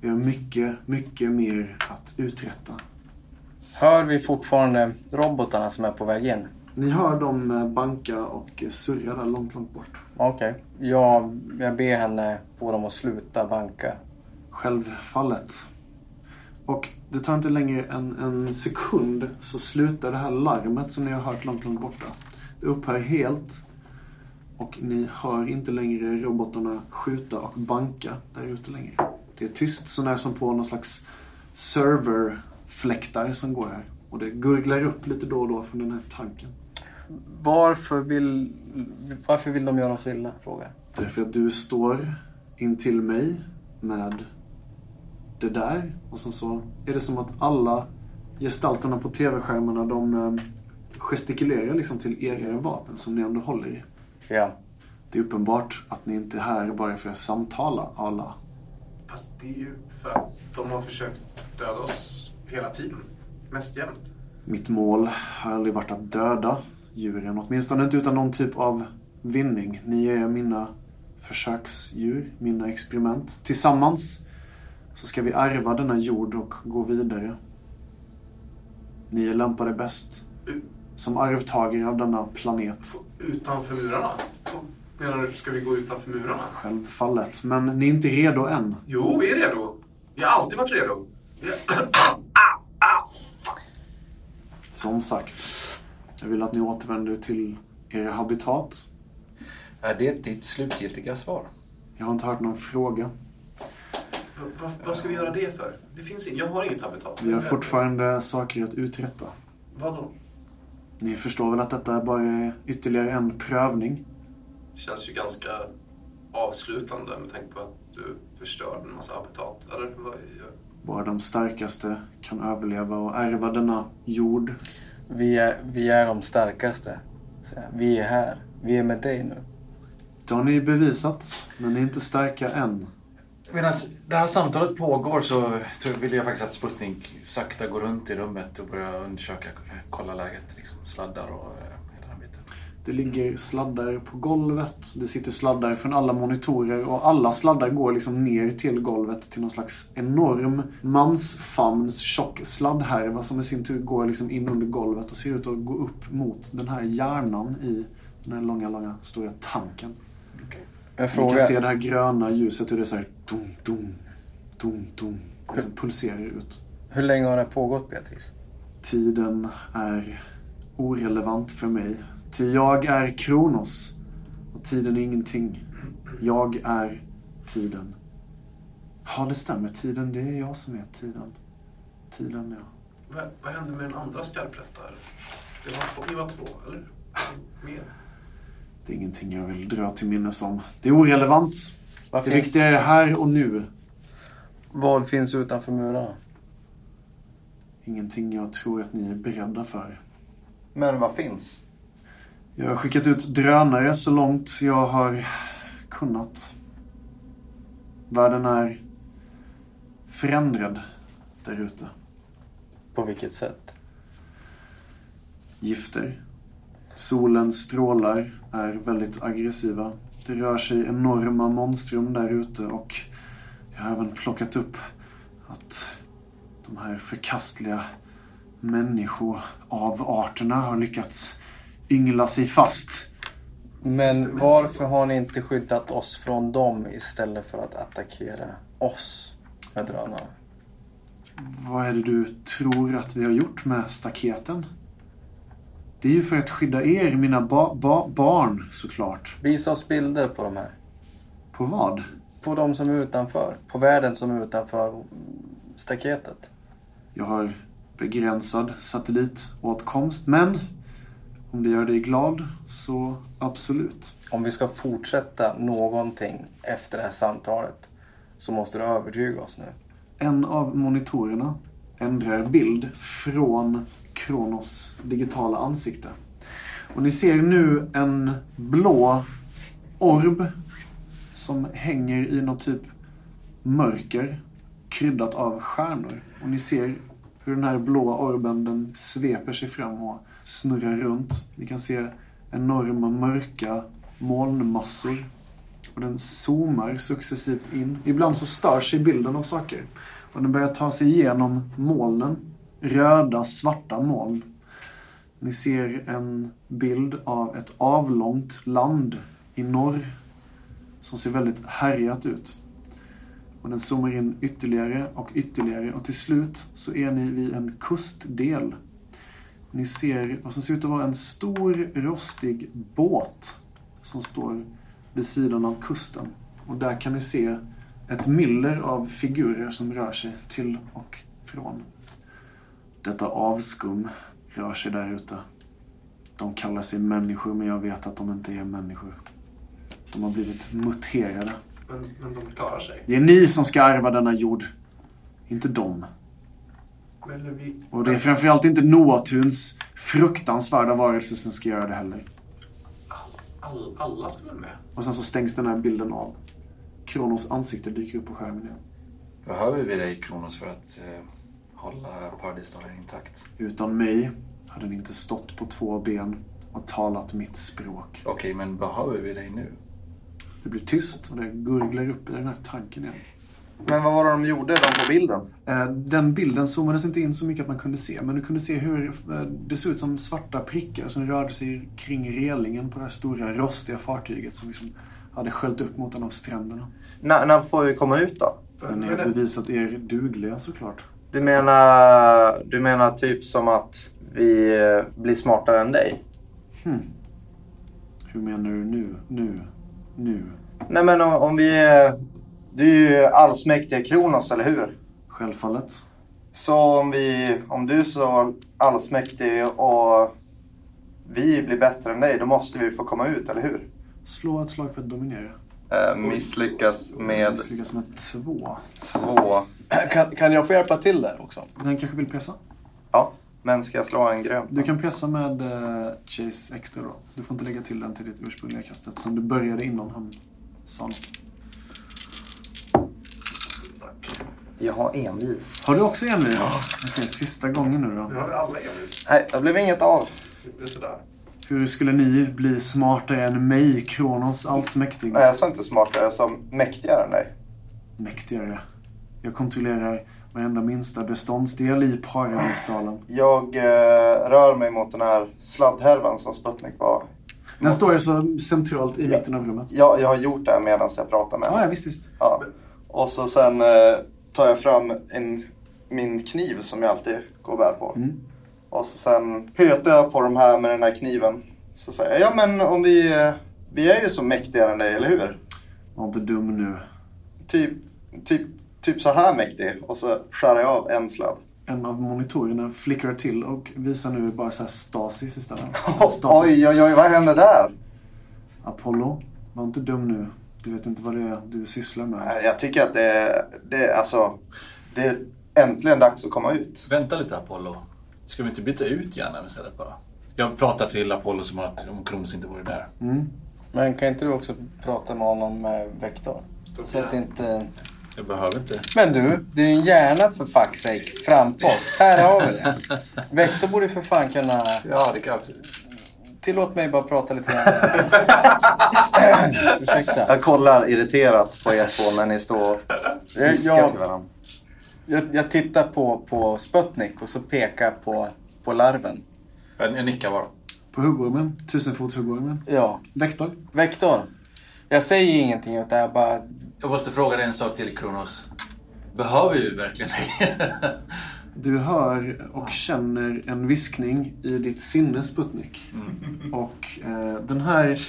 [0.00, 2.72] Vi har mycket, mycket mer att uträtta.
[3.80, 6.46] Hör vi fortfarande robotarna som är på väg in?
[6.78, 10.00] Ni hör dem eh, banka och eh, surra där långt, långt bort.
[10.16, 10.64] Okej.
[10.78, 13.96] Jag, jag ber henne få dem att sluta banka.
[14.50, 15.66] Självfallet.
[16.66, 21.10] Och det tar inte längre än en sekund så slutar det här larmet som ni
[21.10, 22.06] har hört långt, långt borta.
[22.60, 23.66] Det upphör helt.
[24.56, 28.96] Och ni hör inte längre robotarna skjuta och banka där ute längre.
[29.38, 31.06] Det är tyst så när som på någon slags
[31.52, 33.84] serverfläktar som går här.
[34.10, 36.48] Och det gurglar upp lite då och då från den här tanken.
[37.42, 38.52] Varför vill,
[39.26, 40.32] varför vill de göra oss illa?
[40.42, 40.72] Frågar.
[40.96, 42.14] Därför att du står
[42.56, 43.40] intill mig
[43.80, 44.24] med
[45.40, 45.96] det där.
[46.10, 47.86] Och sen så är det som att alla
[48.40, 50.42] gestalterna på tv-skärmarna de eh,
[50.98, 53.82] gestikulerar liksom till era vapen som ni ändå håller i.
[54.28, 54.52] Ja.
[55.10, 58.34] Det är uppenbart att ni inte är här bara för att samtala alla.
[59.06, 61.20] Fast det är ju för att de har försökt
[61.58, 62.98] döda oss hela tiden.
[63.50, 64.14] Mest jämt.
[64.44, 66.58] Mitt mål har aldrig varit att döda
[66.96, 67.38] djuren.
[67.38, 68.84] Åtminstone inte utan någon typ av
[69.22, 69.82] vinning.
[69.86, 70.68] Ni är mina
[71.20, 73.40] försöksdjur, mina experiment.
[73.44, 74.20] Tillsammans
[74.94, 77.36] så ska vi ärva denna jord och gå vidare.
[79.10, 80.24] Ni är lämpade bäst
[80.96, 82.94] som arvtagare av denna planet.
[83.18, 84.10] Utanför murarna?
[84.98, 86.42] Menar du, ska vi gå utanför murarna?
[86.52, 87.44] Självfallet.
[87.44, 88.74] Men ni är inte redo än.
[88.86, 89.76] Jo, vi är redo.
[90.14, 91.06] Vi har alltid varit redo.
[94.70, 95.34] Som sagt,
[96.20, 97.56] jag vill att ni återvänder till
[97.90, 98.88] era habitat.
[99.80, 101.44] Är det ditt slutgiltiga svar?
[101.96, 103.10] Jag har inte hört någon fråga.
[104.62, 105.78] Vad, vad ska vi göra det för?
[105.96, 107.22] Det finns in, jag har inget habitat.
[107.22, 109.26] Vi har fortfarande saker att uträtta.
[109.76, 110.10] Vadå?
[110.98, 114.04] Ni förstår väl att detta bara är ytterligare en prövning?
[114.74, 115.50] Det känns ju ganska
[116.32, 119.66] avslutande med tanke på att du förstörde en massa habitat.
[119.74, 120.14] Eller vad?
[120.82, 124.54] Bara de starkaste kan överleva och ärva denna jord.
[125.08, 127.00] Vi är, vi är de starkaste.
[127.42, 128.36] Så vi är här.
[128.62, 129.36] Vi är med dig nu.
[130.28, 132.86] Det har ni bevisat, men ni är inte starka än.
[133.52, 133.72] Medan
[134.06, 135.58] det här samtalet pågår så
[136.00, 140.14] vill jag faktiskt att Sputnik sakta går runt i rummet och börjar undersöka, eh, kolla
[140.14, 140.56] läget.
[140.56, 142.42] Liksom sladdar och eh, hela den biten.
[142.86, 144.94] Det ligger sladdar på golvet.
[144.96, 149.40] Det sitter sladdar från alla monitorer och alla sladdar går liksom ner till golvet till
[149.40, 155.10] någon slags enorm mansfamns tjock sladdhärva som i sin tur går liksom in under golvet
[155.10, 157.84] och ser ut att gå upp mot den här hjärnan i
[158.24, 159.94] den här långa, långa, stora tanken.
[160.96, 163.94] Jag Vi kan se frågar, det här gröna ljuset hur det så här dum, dum,
[164.60, 165.18] dum, dum,
[165.54, 166.60] liksom pulserar ut.
[166.88, 168.30] hur länge har det pågått Beatrice?
[168.82, 170.22] Tiden är
[170.76, 171.96] orelevant för mig.
[172.36, 173.94] Ty jag är Kronos.
[174.54, 175.64] Och tiden är ingenting.
[176.20, 177.02] Jag är
[177.46, 177.94] tiden.
[179.16, 179.68] Ja, det stämmer.
[179.68, 181.32] Tiden, det är jag som är tiden.
[182.10, 182.66] Tiden, ja.
[183.14, 184.94] Vad, vad hände med den andra skarprättaren?
[185.64, 186.88] Det var två, ni var två, eller?
[187.64, 187.82] Mer?
[188.86, 190.60] Det är ingenting jag vill dra till minnes om.
[190.82, 191.54] Det är orelevant.
[192.10, 193.64] Vad Det finns, viktiga är här och nu.
[194.72, 196.14] vad finns utanför murarna?
[197.84, 200.00] Ingenting jag tror att ni är beredda för.
[200.74, 201.65] Men vad finns?
[202.58, 205.26] Jag har skickat ut drönare så långt jag har
[205.88, 206.54] kunnat.
[208.08, 208.82] Världen är
[210.06, 210.80] förändrad
[211.44, 211.88] där ute.
[212.94, 213.74] På vilket sätt?
[215.60, 216.22] Gifter.
[216.94, 219.92] Solens strålar är väldigt aggressiva.
[220.26, 222.94] Det rör sig enorma monstrum där ute och
[223.74, 224.76] jag har även plockat upp
[225.48, 225.88] att
[226.66, 227.84] de här förkastliga
[228.60, 231.36] människoavarterna har lyckats
[231.90, 233.06] yngla sig fast.
[233.82, 239.34] Men varför har ni inte skyddat oss från dem istället för att attackera oss
[239.74, 240.26] med drönare?
[241.68, 242.24] Vad är det du
[242.58, 244.66] tror att vi har gjort med staketen?
[246.00, 249.36] Det är ju för att skydda er, mina ba- ba- barn, såklart.
[249.42, 250.70] Visa oss bilder på de här.
[251.52, 252.02] På vad?
[252.40, 253.56] På de som är utanför.
[253.68, 255.04] På världen som är utanför
[255.76, 256.50] staketet.
[257.14, 257.52] Jag har
[257.98, 260.58] begränsad satellitåtkomst, men
[261.56, 264.18] om det gör dig glad så absolut.
[264.30, 267.88] Om vi ska fortsätta någonting efter det här samtalet
[268.36, 269.64] så måste du övertyga oss nu.
[270.18, 271.54] En av monitorerna
[271.98, 276.08] ändrar bild från Kronos digitala ansikte.
[276.94, 279.24] Och ni ser nu en blå
[279.98, 280.46] orb
[281.32, 282.82] som hänger i något typ
[283.62, 284.40] mörker
[284.88, 286.22] kryddat av stjärnor.
[286.42, 286.94] Och ni ser
[287.44, 291.48] hur den här blå orben den sveper sig fram och snurrar runt.
[291.54, 292.06] Ni kan se
[292.50, 293.84] enorma mörka
[294.18, 295.24] molnmassor.
[295.94, 297.98] Och den zoomar successivt in.
[298.04, 299.84] Ibland så stör sig bilden av saker.
[300.32, 302.36] Och den börjar ta sig igenom molnen.
[302.80, 304.42] Röda, svarta moln.
[305.38, 309.16] Ni ser en bild av ett avlångt land
[309.54, 310.06] i norr.
[311.00, 312.56] Som ser väldigt härjat ut.
[313.62, 317.76] Och den zoomar in ytterligare och ytterligare och till slut så är ni vid en
[317.80, 318.74] kustdel.
[319.76, 323.60] Ni ser vad som ser ut att vara en stor rostig båt
[324.02, 324.64] som står
[325.12, 326.28] vid sidan av kusten.
[326.66, 327.58] Och där kan ni se
[328.08, 331.82] ett myller av figurer som rör sig till och från.
[333.02, 334.08] Detta avskum
[334.48, 335.38] rör sig där ute.
[336.36, 339.14] De kallar sig människor, men jag vet att de inte är människor.
[340.12, 341.52] De har blivit muterade.
[341.88, 343.02] Men, men de klarar sig.
[343.06, 344.64] Det är ni som ska ärva denna jord.
[345.48, 346.06] Inte dem.
[347.90, 352.28] Och det är framförallt inte Noatuns fruktansvärda varelser som ska göra det heller.
[353.60, 354.76] All, alla ska väl med?
[354.94, 356.34] Och sen så stängs den här bilden av.
[357.04, 358.78] Kronos ansikte dyker upp på skärmen igen.
[359.44, 361.20] Behöver vi dig Kronos för att eh,
[361.74, 362.08] hålla
[362.40, 363.44] paradisdalen intakt?
[363.58, 364.30] Utan mig
[364.68, 366.36] hade ni inte stått på två ben
[366.72, 368.22] och talat mitt språk.
[368.24, 369.72] Okej, men behöver vi dig nu?
[370.62, 373.14] Det blir tyst och det gurglar upp i den här tanken igen.
[373.88, 375.40] Men vad var det de gjorde de på bilden?
[375.66, 378.60] Eh, Den bilden zoomades inte in så mycket att man kunde se, men du kunde
[378.60, 382.98] se hur eh, det såg ut som svarta prickar som rörde sig kring relingen på
[382.98, 384.88] det här stora rostiga fartyget som liksom
[385.32, 386.86] hade sköljt upp mot en av stränderna.
[387.20, 388.58] När, när får vi komma ut då?
[388.80, 391.04] Men ni har bevisat er dugliga såklart.
[391.32, 396.24] Du menar, du menar typ som att vi eh, blir smartare än dig?
[396.84, 397.02] Hmm.
[398.26, 399.14] Hur menar du nu?
[399.28, 399.60] Nu?
[400.16, 400.42] Nu?
[400.88, 402.12] Nej men om, om vi är...
[402.76, 404.96] Du är ju allsmäktiga Kronos, eller hur?
[405.28, 406.06] Självfallet.
[406.52, 407.58] Så om vi...
[407.68, 410.36] Om du är så allsmäktig och
[411.28, 413.88] vi blir bättre än dig, då måste vi få komma ut, eller hur?
[414.24, 415.50] Slå ett slag för att dominera.
[415.90, 418.76] Eh, misslyckas med Misslyckas med två.
[419.02, 419.54] två.
[420.10, 421.64] Kan, kan jag få hjälpa till där också?
[421.84, 422.54] Den kanske vill pressa?
[423.12, 424.66] Ja, men ska jag slå en grön?
[424.70, 427.16] Du kan pressa med eh, Chase extra då.
[427.34, 430.30] Du får inte lägga till den till ditt ursprungliga kast eftersom du började innan han
[430.84, 431.45] sa något.
[434.78, 435.84] Jag har envis.
[435.86, 436.80] Har du också envis?
[437.12, 438.22] Okej, sista gången nu då.
[438.22, 439.26] Nu har vi alla envis.
[439.30, 440.28] Nej, det blev inget av.
[440.64, 441.16] Det blir sådär.
[441.68, 445.32] Hur skulle ni bli smartare än mig, Kronos allsmäktig?
[445.32, 447.52] Nej, jag sa inte smartare, jag sa mäktigare än dig.
[448.16, 448.78] Mäktigare.
[449.42, 450.22] Jag kontrollerar
[450.52, 453.18] varenda minsta beståndsdel i Paradisdalen.
[453.26, 453.82] Jag eh,
[454.50, 457.22] rör mig mot den här sladdhärvan som Sputnik var.
[457.80, 459.92] Den står ju så centralt i mitten av rummet.
[459.92, 461.90] Jag, jag har gjort det medan jag pratar med Ja, ja henne.
[461.90, 462.30] visst, visst.
[462.38, 462.62] Ja.
[463.08, 463.86] Och så sen eh,
[464.56, 465.64] tar jag fram en,
[466.08, 468.12] min kniv som jag alltid går bär på.
[468.16, 468.40] Mm.
[468.90, 471.62] Och så sen petar jag på de här med den här kniven.
[471.94, 473.52] Så säger jag, ja men om vi,
[473.92, 475.58] vi är ju så mäktigare än dig, eller hur?
[476.14, 476.96] Var inte dum nu.
[477.66, 477.90] Typ,
[478.44, 478.66] typ,
[479.00, 479.92] typ så här mäktig.
[480.06, 481.56] Och så skär jag av en sladd.
[481.86, 485.84] En av monitorerna flickrar till och visar nu bara så här stasis istället.
[486.30, 486.70] Status.
[486.70, 487.90] Oj, oj, oj, vad händer där?
[488.84, 489.42] Apollo,
[489.72, 490.46] var inte dum nu.
[490.86, 492.60] Du vet inte vad det är du sysslar med.
[492.64, 494.58] Jag tycker att det är, det alltså,
[495.14, 495.38] det är
[495.74, 497.06] äntligen dags att komma ut.
[497.10, 497.96] Vänta lite Apollo.
[498.44, 500.12] Ska vi inte byta ut hjärnan istället bara?
[500.56, 503.08] Jag pratar till Apollo som att om Kronos inte vore där.
[503.20, 503.48] Mm.
[503.92, 506.62] Men kan inte du också prata med honom med Vektor?
[507.04, 507.86] Så att inte...
[508.36, 509.00] Jag behöver inte.
[509.16, 512.16] Men du, det är ju en hjärna för fuck's sake framför oss.
[512.18, 512.96] Här har vi det.
[513.50, 514.84] Vektor borde för fan kunna...
[515.10, 515.58] Ja, det kan
[516.66, 517.84] Tillåt mig bara prata lite grann.
[520.00, 520.44] Ursäkta.
[520.48, 523.00] Jag kollar irriterat på er två när ni står och
[523.54, 524.48] Jag, viskar jag, till varandra.
[525.26, 528.48] jag, jag tittar på, på Sputnik och så pekar på,
[528.84, 529.42] på larven.
[529.98, 530.64] Jag, jag nickar bara.
[531.12, 532.84] På huggormen, tusenfotshuggormen.
[532.86, 533.20] Ja.
[533.34, 533.70] Vektor.
[533.92, 534.40] Vektor.
[535.08, 536.58] Jag säger ingenting utan jag bara...
[536.98, 538.66] Jag måste fråga dig en sak till Kronos.
[539.36, 540.70] Behöver vi verkligen dig?
[541.80, 546.12] Du hör och känner en viskning i ditt sinne, Sputnik.
[546.72, 548.20] Och eh, den här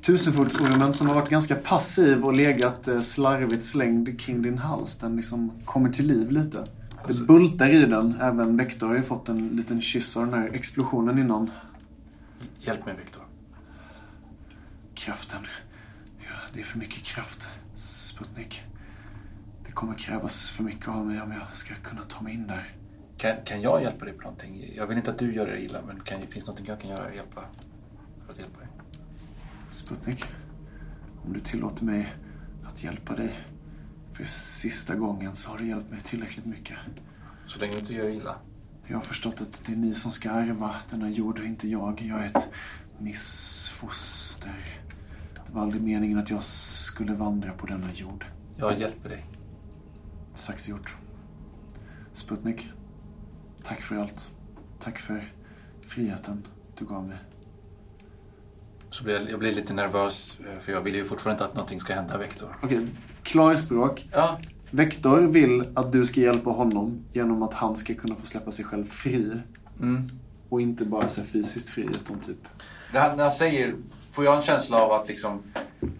[0.00, 5.16] tusenfotsormen som har varit ganska passiv och legat eh, slarvigt slängd kring din hals, den
[5.16, 6.64] liksom kommer till liv lite.
[7.06, 8.14] Det bultar i den.
[8.20, 11.50] Även Vektor har ju fått en liten kyss av den här explosionen innan.
[12.60, 13.22] Hjälp mig Viktor.
[14.94, 15.40] Kraften.
[16.18, 18.62] Ja, det är för mycket kraft, Sputnik.
[19.66, 22.79] Det kommer krävas för mycket av mig om jag ska kunna ta mig in där.
[23.20, 24.72] Kan, kan jag hjälpa dig på någonting?
[24.76, 26.90] Jag vill inte att du gör dig illa, men kan, finns det någonting jag kan
[26.90, 27.44] göra hjälpa,
[28.24, 28.68] för att hjälpa dig?
[29.70, 30.24] Sputnik,
[31.24, 32.14] om du tillåter mig
[32.64, 33.32] att hjälpa dig
[34.12, 36.76] för sista gången så har du hjälpt mig tillräckligt mycket.
[37.46, 38.36] Så länge du inte gör dig illa.
[38.86, 42.02] Jag har förstått att det är ni som ska ärva denna jord och inte jag.
[42.02, 42.52] Jag är ett
[42.98, 44.80] missfoster.
[45.46, 48.26] Det var aldrig meningen att jag skulle vandra på denna jord.
[48.56, 49.26] Jag hjälper dig.
[50.34, 50.96] Sagt gjort.
[52.12, 52.70] Sputnik,
[53.70, 54.30] tack för allt.
[54.78, 55.32] Tack för
[55.82, 56.46] friheten
[56.78, 57.18] du gav mig.
[58.90, 61.54] Så blir jag, jag blir lite nervös, eh, för jag vill ju fortfarande inte att
[61.54, 62.56] någonting ska hända Viktor.
[62.62, 62.86] Okej,
[63.22, 64.08] klarspråk.
[64.12, 64.40] Ja,
[64.70, 68.64] Vektor vill att du ska hjälpa honom genom att han ska kunna få släppa sig
[68.64, 69.32] själv fri.
[69.80, 70.10] mm.
[70.48, 72.48] Och inte bara här fysiskt fri, utan typ...
[72.92, 73.74] Det han, när han säger,
[74.12, 75.42] får jag en känsla av att liksom...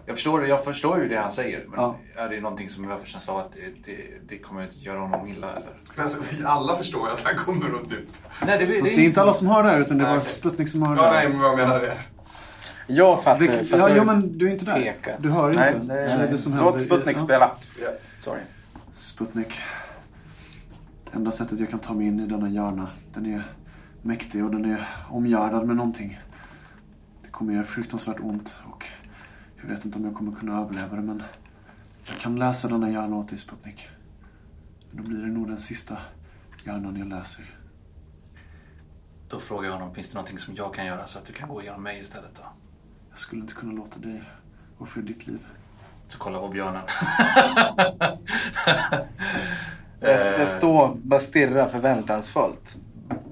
[0.06, 1.96] Jag förstår, jag förstår ju det han säger, men Ja.
[2.16, 3.60] är det någonting som jag får känsla av att det,
[3.92, 3.96] det,
[4.28, 5.70] det kommer att göra honom illa eller?
[5.94, 8.04] Men alltså, vi alla förstår ju att han kommer att typ...
[8.46, 10.14] Nej, det, Fast det är inte alla som har det här, utan det är Nej,
[10.14, 10.20] bara.
[10.20, 11.98] Sputnik som har det Ja, nej, men vad menar det?
[12.86, 13.38] Jag fattar.
[13.38, 14.74] Vilket- fattar ja, jo, men du är inte där.
[14.74, 15.16] pekat.
[15.22, 15.94] Du hör Nej, inte.
[15.94, 16.78] det Det är det som Låt händer.
[16.96, 17.24] Sputnik Ja.
[17.24, 17.50] spela.
[18.20, 18.40] Sorry.
[18.92, 19.58] Sputnik.
[21.12, 23.42] Enda sättet jag kan ta mig in i denna hjärna, den är
[24.02, 26.20] mäktig och den är omgärdad med någonting.
[27.40, 28.86] Kommer göra fruktansvärt ont och
[29.60, 31.22] jag vet inte om jag kommer kunna överleva det men
[32.04, 33.88] jag kan läsa denna hjärna åt dig Sputnik.
[34.90, 35.96] Men då blir det nog den sista
[36.64, 37.44] hjärnan jag läser.
[39.28, 41.48] Då frågar jag honom, finns det någonting som jag kan göra så att du kan
[41.48, 42.42] gå igenom mig istället då?
[43.10, 44.22] Jag skulle inte kunna låta dig
[44.78, 45.46] offra ditt liv.
[46.08, 46.82] Så kolla på björnen.
[50.00, 52.76] Jag, jag står bara stirrar förväntansfullt.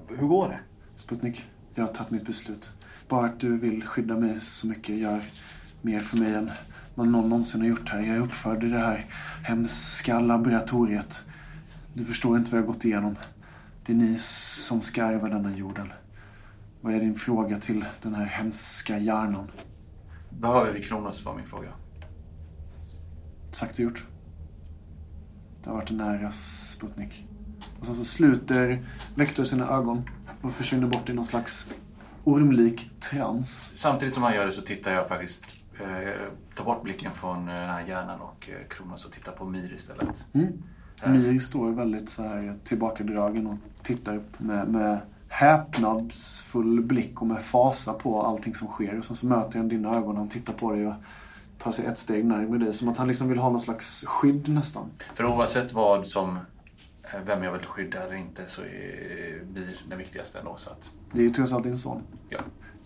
[0.09, 0.59] Hur går det?
[0.95, 1.45] Sputnik,
[1.75, 2.73] jag har tagit mitt beslut.
[3.09, 5.25] Bara att du vill skydda mig så mycket gör
[5.83, 6.51] mer för mig än
[6.95, 8.01] vad någon någonsin har gjort här.
[8.01, 9.07] Jag är uppfödd i det här
[9.45, 11.25] hemska laboratoriet.
[11.95, 13.17] Du förstår inte vad jag har gått igenom.
[13.87, 15.93] Det är ni som ska ärva denna jorden.
[16.81, 19.51] Vad är din fråga till den här hemska hjärnan?
[20.31, 21.69] Behöver vi Kronos var min fråga.
[23.51, 24.05] Sagt och gjort.
[25.63, 27.27] Det har varit en nära Sputnik.
[27.79, 30.11] Och sen så sluter Vektor sina ögon
[30.43, 31.71] och försvinner bort i någon slags
[32.29, 33.73] ormlik trans.
[33.75, 35.45] Samtidigt som han gör det så tittar jag faktiskt,
[35.81, 36.13] eh,
[36.55, 39.75] tar bort blicken från eh, den här hjärnan och eh, Kronos och tittar på Myr
[39.77, 40.25] istället.
[40.33, 40.63] Mm.
[41.07, 47.43] Mir står väldigt så här tillbakadragen och tittar upp med, med häpnadsfull blick och med
[47.43, 48.99] fasa på allting som sker.
[48.99, 50.95] Och sen så möter han dina ögon och han tittar på dig och
[51.59, 52.73] tar sig ett steg närmare dig.
[52.73, 54.91] Som att han liksom vill ha någon slags skydd nästan.
[55.15, 56.39] För oavsett vad som,
[57.27, 60.55] vem jag vill skydda eller inte så är blir det viktigaste ändå.
[60.57, 62.03] Så att, Det är ju trots allt din son.
[62.29, 62.39] ja.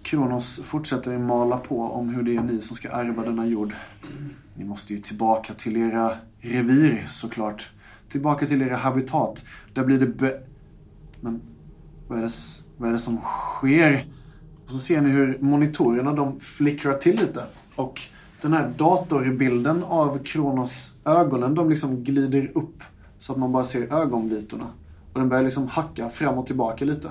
[0.03, 3.73] Kronos fortsätter mala på om hur det är ni som ska ärva denna jord.
[4.55, 7.69] Ni måste ju tillbaka till era revir såklart.
[8.09, 9.45] Tillbaka till era habitat.
[9.75, 10.41] Där blir det be...
[11.21, 11.41] Men
[12.09, 12.33] vad är det,
[12.77, 14.05] vad är det som sker?
[14.65, 17.45] Och så ser ni hur monitorerna de flickrar till lite.
[17.77, 18.01] Och
[18.41, 22.83] den här datorbilden av Kronos ögonen, de liksom glider upp.
[23.23, 24.67] Så att man bara ser ögonvitorna.
[25.13, 27.11] Och den börjar liksom hacka fram och tillbaka lite.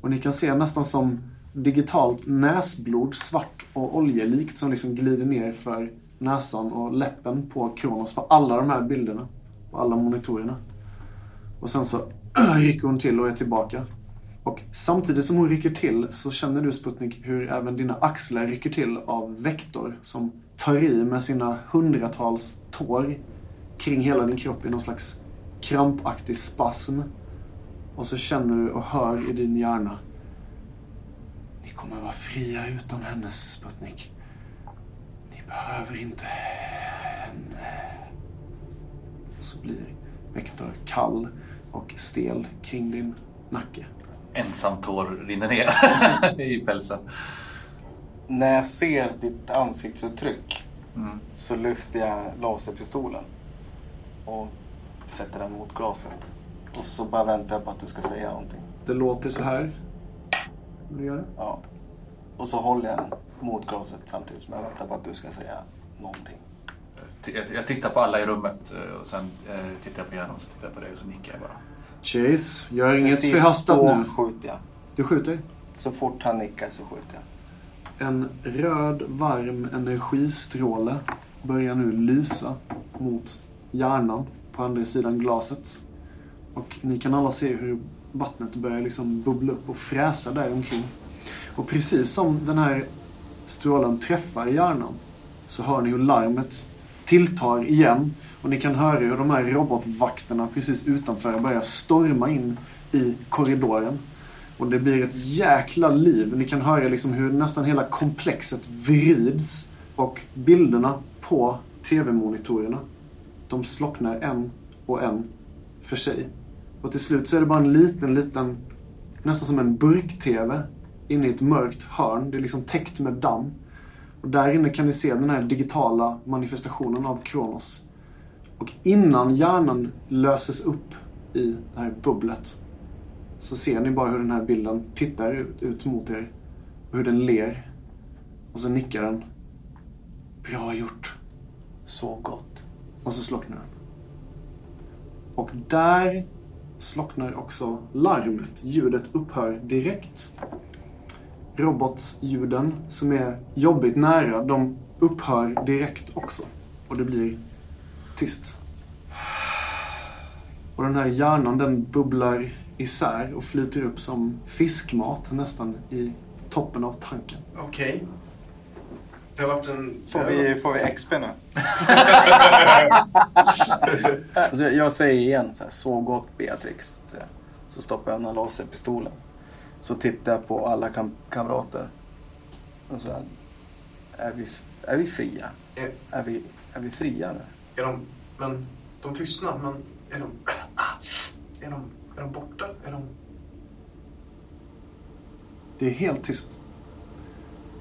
[0.00, 1.18] Och ni kan se nästan som
[1.52, 8.14] digitalt näsblod, svart och oljelikt som liksom glider ner för näsan och läppen på Kronos
[8.14, 9.28] på alla de här bilderna.
[9.70, 10.56] På alla monitorerna.
[11.60, 11.98] Och sen så
[12.56, 13.86] rycker hon till och är tillbaka.
[14.42, 18.70] Och samtidigt som hon rycker till så känner du Sputnik hur även dina axlar rycker
[18.70, 23.18] till av Vektor som tar i med sina hundratals tår
[23.78, 25.20] kring hela din kropp i någon slags
[25.60, 27.00] krampaktig spasm.
[27.96, 29.98] Och så känner du och hör i din hjärna.
[31.62, 34.12] Ni kommer vara fria utan hennes Sputnik.
[35.30, 37.92] Ni behöver inte henne.
[39.38, 39.94] Så blir
[40.34, 41.28] Vektor kall
[41.72, 43.14] och stel kring din
[43.50, 43.86] nacke.
[44.34, 46.98] Ensam tår rinner ner i pälsen.
[48.26, 50.64] När jag ser ditt ansiktsuttryck
[50.96, 51.20] Mm.
[51.34, 53.24] så lyfter jag laserpistolen
[54.24, 54.48] och
[55.10, 56.28] sätter den mot glaset.
[56.78, 58.60] Och så bara väntar jag på att du ska säga någonting.
[58.86, 59.80] Det låter så här.
[60.88, 61.24] Vill du göra det?
[61.36, 61.58] Ja.
[62.36, 65.28] Och så håller jag den mot glaset samtidigt som jag väntar på att du ska
[65.28, 65.54] säga
[66.00, 66.36] någonting.
[67.54, 70.40] Jag, tittar på alla i rummet eh, och sen eh, tittar jag på hjärnan och
[70.40, 71.56] så tittar jag på dig och så nickar jag bara.
[72.02, 74.04] Chase, gör inget Precis förhastat nu.
[74.04, 74.58] skjuter jag.
[74.96, 75.38] Du skjuter.
[75.72, 78.08] Så fort han nickar så skjuter jag.
[78.08, 80.96] En röd, varm energistråle
[81.42, 82.54] börjar nu lysa
[82.98, 84.26] mot hjärnan
[84.58, 85.80] på andra sidan glaset.
[86.54, 87.78] Och ni kan alla se hur
[88.12, 90.82] vattnet börjar liksom bubbla upp och fräsa där omkring.
[91.56, 92.86] Och precis som den här
[93.46, 94.94] strålen träffar hjärnan
[95.46, 96.68] så hör ni hur larmet
[97.04, 98.14] tilltar igen.
[98.42, 102.58] Och ni kan höra hur de här robotvakterna precis utanför börjar storma in
[102.92, 103.98] i korridoren.
[104.58, 106.36] Och det blir ett jäkla liv.
[106.36, 109.68] Ni kan höra liksom hur nästan hela komplexet vrids.
[109.96, 112.78] Och bilderna på tv-monitorerna,
[113.48, 114.50] de slocknar en
[114.86, 115.24] och en
[115.80, 116.28] för sig.
[116.82, 118.56] Och till slut så är det bara en liten, liten,
[119.22, 120.62] nästan som en burk-tv
[121.08, 122.30] inne i ett mörkt hörn.
[122.30, 123.50] Det är liksom täckt med damm.
[124.20, 127.88] Och där inne kan ni se den här digitala manifestationen av Kronos.
[128.58, 130.94] Och innan hjärnan löses upp
[131.32, 132.62] i det här bubblet
[133.38, 136.32] så ser ni bara hur den här bilden tittar ut, ut mot er.
[136.90, 137.72] Och hur den ler.
[138.52, 139.24] Och så nickar den.
[140.50, 141.16] Bra gjort.
[141.84, 142.47] Så gott.
[143.08, 143.66] Och så slocknar den.
[145.34, 146.26] Och där
[146.78, 148.64] slocknar också larmet.
[148.64, 150.32] Ljudet upphör direkt.
[151.56, 156.42] Robotljuden som är jobbigt nära, de upphör direkt också.
[156.88, 157.38] Och det blir
[158.16, 158.56] tyst.
[160.76, 166.12] Och den här hjärnan den bubblar isär och flyter upp som fiskmat nästan i
[166.50, 167.38] toppen av tanken.
[167.58, 168.04] Okej.
[169.38, 170.02] Det har varit en...
[170.08, 171.18] Får vi, får vi XP nu?
[174.34, 176.98] alltså, jag- jag säger igen så här, så gott Beatrix.
[177.06, 177.16] Så,
[177.68, 179.12] så stoppar jag här laserpistolen.
[179.80, 181.88] Så tittar jag på alla kam- kamrater.
[182.88, 183.22] Och så här,
[184.16, 184.46] är vi,
[184.82, 185.50] är vi fria?
[185.74, 187.40] Är, Är vi, är vi fria nu?
[187.82, 188.06] är de...
[188.38, 188.66] Men
[189.02, 189.74] de tystnar, men
[190.10, 190.30] är de...
[191.60, 192.66] Är de, är de borta?
[192.84, 193.02] Är de...
[195.78, 196.60] Det är helt tyst.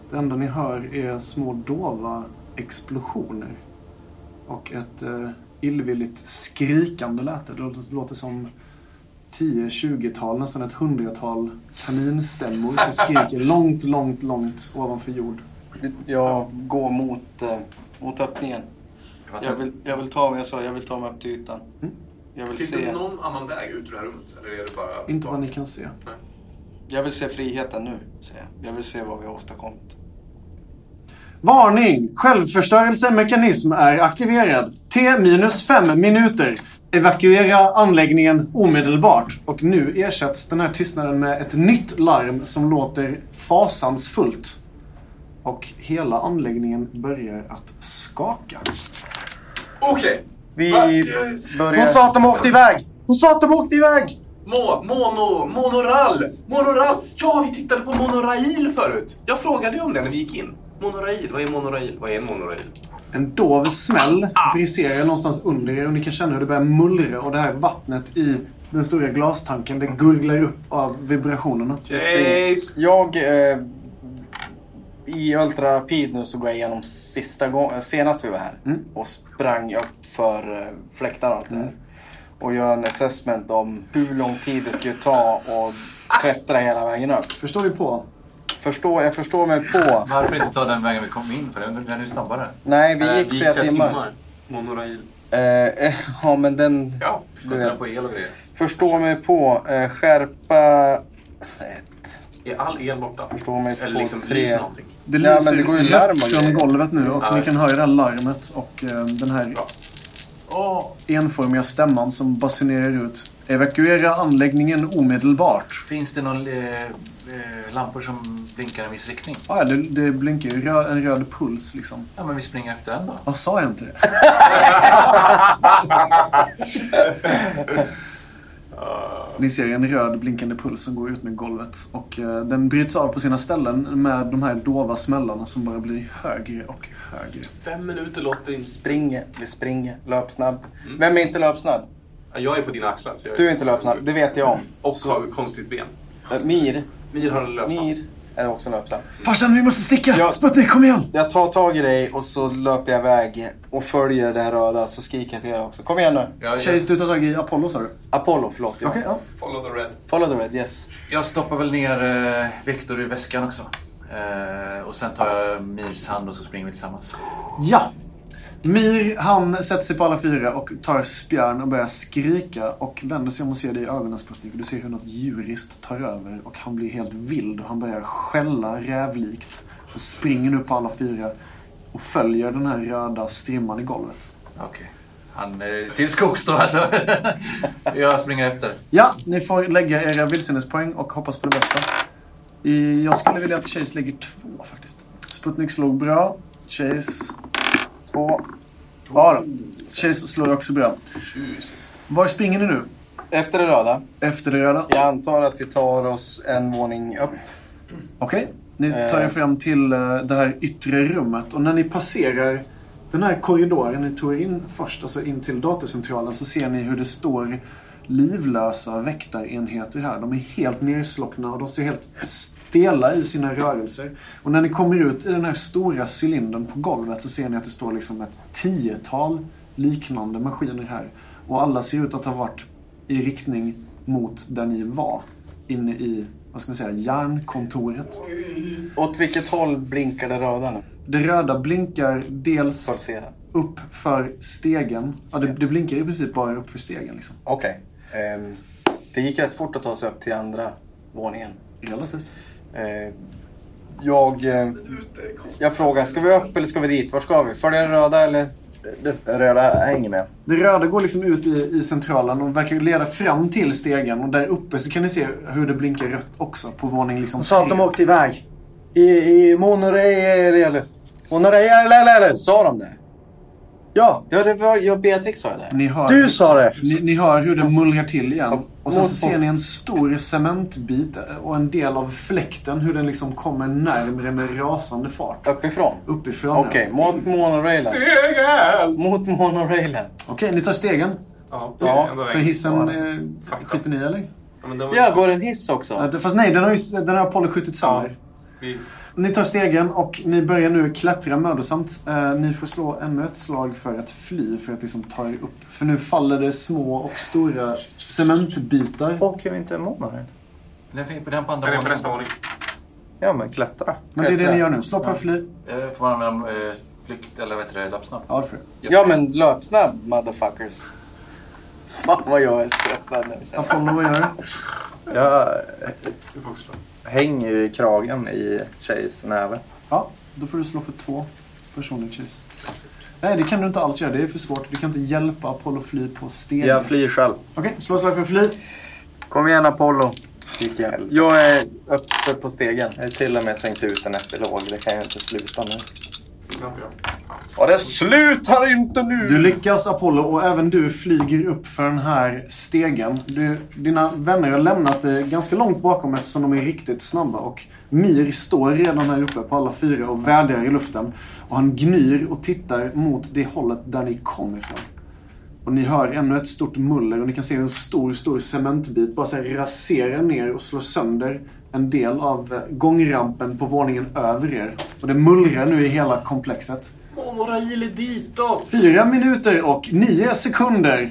[0.10, 2.24] Det enda ni hör är små dova
[2.56, 3.58] explosioner.
[4.48, 5.30] Och ett eh,
[5.62, 7.54] illvilligt skrikande läte.
[7.54, 8.48] Det låter, som
[9.32, 15.42] 10-20-tal, nästan ett hundratal kaninstämmor som skriker långt, långt, långt ovanför jord.
[16.06, 17.58] Jag går mot, eh,
[18.00, 18.62] mot öppningen.
[19.42, 21.60] Jag vill, jag, vill ta, jag, sa, jag vill ta mig upp till ytan.
[21.82, 21.94] Mm.
[22.36, 22.86] Jag vill Finns se...
[22.86, 24.38] det någon annan väg ut ur det här rummet?
[24.40, 25.08] Eller är det bara...
[25.08, 25.88] Inte vad ni kan se.
[26.88, 28.70] Jag vill se friheten nu, säger jag.
[28.70, 29.97] Jag vill se vad vi har åstadkommit.
[31.42, 32.10] Varning!
[32.16, 34.76] Självförstörelsemekanism är aktiverad.
[34.94, 36.54] T minus fem minuter.
[36.92, 39.40] Evakuera anläggningen omedelbart.
[39.46, 44.60] Och nu ersätts den här tystnaden med ett nytt larm som låter fasansfullt.
[45.44, 48.58] Och hela anläggningen börjar att skaka.
[49.80, 50.24] Okej.
[50.56, 50.72] Vi
[51.58, 51.78] börjar...
[51.78, 52.88] Hon sa att de åkte iväg!
[53.08, 54.20] Hon sa att de åkte iväg!
[54.46, 56.26] Mo, mono, monoral!
[56.48, 56.96] Monoral!
[57.16, 59.18] Ja, vi tittade på monorail förut.
[59.26, 60.56] Jag frågade ju om det när vi gick in.
[60.80, 61.98] Monorail, vad är monorail?
[62.00, 62.62] Vad är en monorail?
[63.12, 67.22] En dov smäll briserar någonstans under er och ni kan känna hur det börjar mullra
[67.22, 68.38] och det här vattnet i
[68.70, 71.78] den stora glastanken det gurglar upp av vibrationerna.
[71.78, 72.74] Chase!
[72.76, 73.16] Jag...
[73.16, 73.58] Eh,
[75.06, 78.60] I ultrarapid nu så går jag igenom sista gången, senast vi var här.
[78.66, 78.80] Mm.
[78.94, 81.72] Och sprang upp för eh, fläktar och allt det här.
[82.40, 85.76] Och gör en assessment om hur lång tid det skulle ta att
[86.22, 87.32] klättra hela vägen upp.
[87.32, 88.04] Förstår vi på?
[88.68, 90.06] Förstår, jag förstår mig på...
[90.10, 91.50] Varför inte ta den vägen vi kom in?
[91.54, 92.48] För den är ju snabbare.
[92.64, 94.12] Nej, vi Eh, gick flera timmar.
[94.48, 94.98] Monorail.
[95.32, 95.94] Eh, eh,
[96.24, 96.94] ja, men den...
[97.02, 97.24] Ja.
[97.44, 97.80] Du vet.
[97.80, 98.30] på el och grejer.
[98.54, 100.94] Förstår mig på eh, skärpa...
[101.60, 102.22] Ett.
[102.46, 103.24] Är all el borta?
[103.32, 104.58] Förstår mig Eller på liksom tre.
[104.58, 104.86] någonting?
[105.06, 107.36] Det Ja, lyser men det går ju larm och från golvet nu och Ja.
[107.36, 109.54] ni kan höra det här larmet och eh, den här
[110.52, 115.72] Åh, enformiga stämman som basunerar ut Evakuera anläggningen omedelbart.
[115.72, 116.92] finns det någon eh, eh,
[117.72, 118.20] lampor som
[118.56, 119.36] blinkar i en viss riktning?
[119.48, 122.06] Ah, ja, det, det blinkar ju rö- en röd puls liksom.
[122.16, 123.14] Ja, men vi springer efter den då.
[123.24, 123.94] Vad sa jag inte det?
[129.40, 131.78] Ni ser en röd blinkande puls som går ut med golvet.
[131.92, 135.80] Och eh, den bryts av på sina ställen med de här dova smällarna som bara
[135.80, 137.44] blir högre och högre.
[137.66, 138.70] Fem minuter låter inte...
[138.70, 140.58] Springer, vi springer, löpsnabb.
[141.00, 141.82] Vem är inte löpsnabb?
[142.38, 143.14] Ja, Jag är på dina axlar.
[143.18, 144.60] Så jag Du är inte löpsnabb, det vet jag om.
[144.82, 145.86] Och har konstigt ben.
[146.32, 147.86] Eh, Mir, Mir har en löpsnabb.
[147.86, 148.04] Mir
[148.36, 149.02] är också löpsnabb.
[149.26, 150.16] Farsan, vi måste sticka!
[150.18, 150.32] Ja.
[150.32, 151.10] Sputnik, kom igen!
[151.14, 154.88] Jag tar tag i dig och så löper jag iväg och följer det här röda
[154.88, 155.84] så skriker jag till er också.
[155.84, 156.28] Kom igen nu.
[156.40, 157.90] Jag, Chase, jag, du tar tag i Apollo, sa du?
[158.10, 158.76] Apollo, förlåt.
[158.80, 158.88] Ja.
[158.90, 159.20] Okej, ja.
[159.40, 159.92] Follow the red.
[160.08, 160.90] Follow the red, yes.
[161.12, 162.04] jag stoppar väl ner
[162.42, 163.62] eh, Victor i väskan också.
[164.12, 167.16] Eh, och sen tar jag Mirs hand och så springer vi tillsammans.
[167.62, 167.92] Ja.
[168.62, 173.32] Mir, han sätter sig på alla fyra och tar spjärn och börjar skrika och vänder
[173.32, 174.54] sig om och ser dig i ögonen Sputnik.
[174.54, 177.80] Och du ser hur något djuriskt tar över och han blir helt vild och han
[177.80, 179.64] börjar skälla rävlikt.
[179.94, 181.32] Och springer nu på alla fyra
[181.92, 184.32] och följer den här röda strimman i golvet.
[184.58, 184.92] Okej.
[185.34, 186.80] Han är till skogs då alltså.
[187.96, 188.74] jag springer efter.
[188.90, 191.80] Ja, ni får lägga era vilsenhetspoäng och hoppas på det bästa.
[193.04, 195.06] Jag skulle vilja att Chase lägger två faktiskt.
[195.28, 196.38] Sputnik slog bra.
[196.68, 197.34] Chase...
[198.18, 198.42] Två.
[199.14, 199.46] Ja då.
[199.90, 200.96] Chase slår också bra.
[202.08, 202.82] Var springer ni nu?
[203.30, 204.02] Efter det röda.
[204.20, 204.86] Efter det röda?
[204.90, 207.30] Jag antar att vi tar oss en våning upp.
[208.20, 208.54] Okej.
[208.78, 209.28] Ni tar er Eh.
[209.30, 212.64] fram till eh, det här yttre rummet och när ni passerar
[213.12, 216.82] den här korridoren ni tog er in först, alltså in till datorcentralen, så ser ni
[216.84, 217.60] hur det står
[218.06, 220.20] livlösa väktarenheter här.
[220.22, 222.10] De är helt nerslockna och de ser helt
[222.70, 224.12] stela i sina rörelser.
[224.44, 227.58] Och när ni kommer ut i den här stora cylindern på golvet så ser ni
[227.58, 229.46] att det står liksom ett tiotal
[229.76, 231.10] liknande maskiner här.
[231.48, 232.64] Och alla ser ut att ha varit
[233.08, 235.22] i riktning mot där ni var.
[235.68, 238.20] Inne i, vad ska man säga, järnkontoret.
[238.96, 240.80] Åt vilket håll blinkar det röda nu?
[241.08, 243.26] Det röda blinkar dels Pulsera.
[243.52, 245.14] upp för stegen.
[245.32, 247.16] Ja, det, det blinkar i princip bara upp för stegen.
[247.16, 247.36] Liksom.
[247.44, 247.80] Okej.
[248.14, 248.54] Ehm,
[249.14, 250.72] det gick rätt fort att ta sig upp till andra
[251.14, 251.50] våningen.
[251.82, 252.32] Relativt.
[252.78, 253.14] Eh,
[254.02, 254.72] jag, eh,
[255.58, 257.14] jag frågar, ska vi upp eller ska vi dit?
[257.14, 257.54] Var ska vi?
[257.54, 258.46] Följa det röda eller?
[259.02, 260.26] Det röda hänger med.
[260.46, 264.20] Det röda går liksom ut i, i centralen och verkar leda fram till stegen.
[264.22, 267.44] Och där uppe så kan ni se hur det blinkar rött också på våning liksom
[267.44, 268.48] sa att de åkte iväg.
[268.94, 270.82] I, i monorail.
[271.30, 272.36] Monorail.
[272.36, 272.92] Sa de det?
[273.98, 275.76] Ja, Ja, det var jag Beatrix sa det.
[275.78, 276.74] Ni hör, du sa det.
[276.84, 278.60] ni, ni hör hur det mullrar till igen.
[278.84, 283.06] Och sen så ser ni en stor cementbit och en del av fläkten hur den
[283.06, 285.48] liksom kommer närmre med rasande fart.
[285.48, 285.94] Uppifrån?
[286.06, 286.58] Uppifrån.
[286.58, 287.86] Okej, mot monorailen.
[287.86, 288.96] Stegen!
[289.10, 290.06] Mot monorailen.
[290.28, 291.10] Okej, ni tar stegen.
[291.52, 292.48] Ja, Ja, ändå För vägen.
[292.48, 293.16] hissen eh,
[293.50, 294.20] Fuck skiter ni i eller?
[294.62, 295.94] Ja, men den var- Ja, går en hiss också?
[295.94, 298.18] Ja, det- Fast nej, den har ju den har Apollo skjutit sönder.
[298.62, 298.78] Vi-
[299.18, 302.02] Ni tar stegen och ni börjar nu klättra mödosamt.
[302.08, 305.34] Eh, ni får slå ännu ett slag för att fly, för att liksom ta er
[305.34, 305.64] upp.
[305.70, 309.18] För nu faller det små och stora cementbitar.
[309.24, 310.26] Åker vi inte monorail?
[310.92, 311.92] Den finns på den på andra Den är på våningen.
[311.98, 312.28] nästa våning.
[313.20, 313.96] Ja, men klättra.
[314.14, 314.82] Men det är det ni gör nu.
[314.82, 315.16] Slå på Ja.
[315.16, 315.46] fly.
[315.68, 316.74] Eh, Får man använda eh,
[317.06, 318.22] flykt eller vad heter det, lappsnabb?
[318.28, 318.88] Ja, det får du.
[318.94, 320.84] Ja, men löpsnabb motherfuckers.
[321.88, 323.58] Fan vad jag är stressad nu.
[323.58, 325.14] Apollo, vad gör du?
[325.14, 325.48] Jag
[326.34, 326.74] Du får också slå.
[327.08, 329.60] Hänger ju i kragen i Chase näve.
[329.90, 331.26] Ja, då får du slå för två
[331.76, 332.42] personer, Chase.
[333.22, 334.12] Nej, det kan du inte alls göra.
[334.12, 334.72] Det är för svårt.
[334.72, 336.68] Du kan inte hjälpa Apollo fly på stegen.
[336.68, 337.34] Jag flyr själv.
[337.56, 338.50] Okej, slå slag för fly.
[339.30, 340.12] Kom igen Apollo.
[340.60, 341.08] Gick jag.
[341.12, 342.92] jag är uppe på stegen.
[342.96, 344.62] Jag har till och med tänkt ut en epilog.
[344.70, 345.78] Det kan ju inte sluta nu.
[347.58, 349.28] Och det slutar inte nu!
[349.30, 353.16] Du lyckas Apollo och även du flyger upp för den här stegen.
[353.26, 357.38] Du, dina vänner har lämnat dig ganska långt bakom eftersom de är riktigt snabba.
[357.38, 361.14] Och Mir står redan här uppe på alla fyra och vädrar i luften.
[361.50, 364.80] Och han gnyr och tittar mot det hållet där ni kom ifrån.
[365.66, 368.40] Och ni hör ännu ett stort muller och ni kan se hur en stor, stor
[368.40, 371.42] cementbit bara så här raserar ner och slår sönder
[371.78, 374.76] en del av eh, gångrampen på våningen över er.
[375.02, 376.94] Och det mullrar nu i hela komplexet.
[377.16, 378.68] Åh, några il ditåt!
[378.68, 381.10] Fyra minuter och nio sekunder.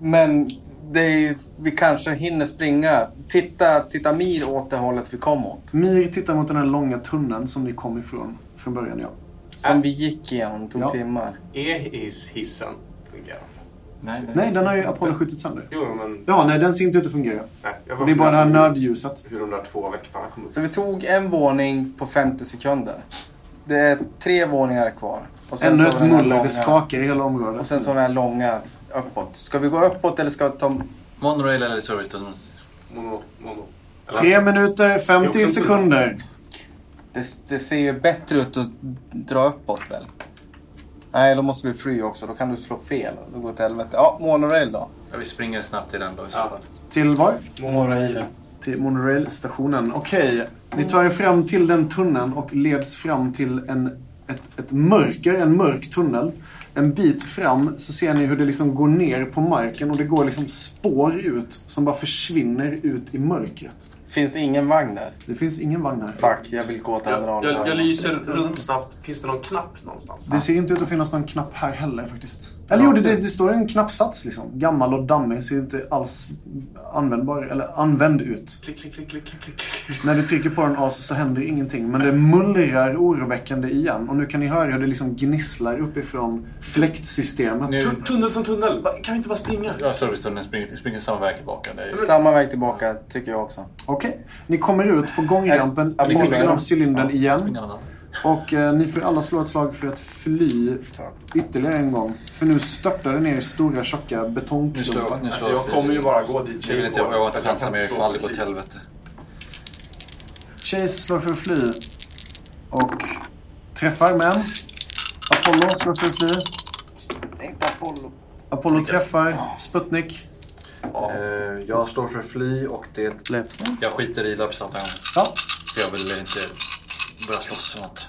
[0.00, 0.50] Men
[0.90, 3.06] det är, vi kanske hinner springa.
[3.28, 5.72] Titta, titta Mir åt det hållet vi kom åt.
[5.72, 9.08] Mir tittar mot den här långa tunneln som ni kom ifrån från början, ja.
[9.56, 10.90] Som vi gick igenom, tog Ja.
[10.90, 11.38] timmar.
[11.54, 12.68] Är his hissen
[13.12, 13.40] fungerar?
[14.00, 14.32] Nej, nej.
[14.34, 15.64] Nej, den har ju Apollo skjutit sönder.
[15.70, 16.18] Jo, men...
[16.26, 17.42] Ja, nej, den ser inte ut att fungera.
[17.62, 19.24] Nej, jag det är bara det här nödljuset.
[19.28, 20.52] Hur de där två väktarna kom upp.
[20.52, 22.94] Så vi tog en våning på 50 sekunder.
[23.64, 25.20] Det är tre våningar kvar.
[25.50, 27.60] Och sen Ännu ett muller, långa- det skakar i hela området.
[27.60, 28.60] Och sen så den här långa
[28.94, 29.36] uppåt.
[29.36, 30.76] Ska vi gå uppåt eller ska vi ta...
[31.18, 32.32] Monorail eller servicetunnel?
[32.94, 33.64] Mono, mono.
[34.08, 36.16] Eller- Tre minuter, 50 Jo, sekunder.
[37.12, 38.70] Det, det ser ju bättre ut att
[39.12, 40.02] dra uppåt väl?
[41.12, 42.26] Nej, då måste vi fly också.
[42.26, 43.14] Då kan du slå fel.
[43.34, 43.88] Då går det till helvete.
[43.92, 44.88] Ja, monorail då.
[45.10, 46.48] Ja, vi springer snabbt till den då i så Ja.
[46.48, 46.58] fall.
[46.88, 47.34] Till var?
[47.60, 48.22] Monorail.
[48.60, 49.92] Till monorailstationen.
[49.94, 50.46] Okej,
[50.76, 53.86] ni tar er fram till den tunneln och leds fram till en,
[54.26, 56.32] ett, ett mörker, en mörk tunnel.
[56.74, 60.04] En bit fram så ser ni hur det liksom går ner på marken och det
[60.04, 63.88] går liksom spår ut som bara försvinner ut i mörkret.
[64.10, 65.10] Finns ingen vagn där?
[65.26, 66.12] Det finns ingen vagn här.
[66.36, 67.52] Fuck, jag vill gå åt andra Jag, hållet.
[67.56, 68.94] jag, jag lyser runt snabbt.
[69.02, 70.26] Finns det någon knapp någonstans?
[70.26, 72.56] Det ser inte ut att finnas någon knapp här heller faktiskt.
[72.68, 74.44] Eller jo, det, det, det står en knappsats liksom.
[74.58, 76.28] Gammal och dammig, ser inte alls
[76.92, 78.58] användbar, eller använd ut.
[78.64, 80.04] Klick, klick, klick, klick, klick, klick.
[80.04, 81.90] När du trycker på den as så händer ingenting.
[81.90, 84.08] Men det mullrar oroväckande igen.
[84.08, 87.70] Och nu kan ni höra hur det liksom gnisslar uppifrån fläktsystemet.
[87.70, 88.82] Nu- Tu- Tunnel som tunnel.
[89.02, 89.72] Kan vi inte bara springa?
[89.80, 91.70] Ja, servicetunneln springer, springer samma väg tillbaka.
[91.70, 91.90] Är...
[91.90, 93.64] Samma väg tillbaka, tycker jag också.
[94.00, 94.26] Okej.
[94.46, 97.58] Ni kommer ut på gångrampen i mitten av cylindern Ja, igen.
[98.24, 100.76] Och eh, ni får alla slå ett slag för att fly
[101.34, 102.14] ytterligare en gång.
[102.32, 105.18] För nu störtar det ner stora tjocka Nu slår betongklumpar.
[105.24, 107.84] Alltså, jag kommer ju bara gå dit Jag vill Chase jag var inte chansa mer
[107.84, 108.78] ifall det går åt helvete.
[110.56, 111.72] Chase slår för att fly.
[112.70, 113.02] Och
[113.74, 114.42] träffar med en.
[115.30, 116.32] Apollo slår för att fly.
[117.38, 118.12] Det är inte Apollo.
[118.50, 119.36] Apollo träffar.
[119.58, 120.29] Sputnik.
[120.82, 121.12] Ja.
[121.12, 123.30] Eh, jag står för fly och det...
[123.80, 124.82] Jag skiter i löpsnabben.
[125.14, 125.34] Ja.
[125.74, 126.40] För jag vill inte
[127.28, 128.08] börja slåss och något.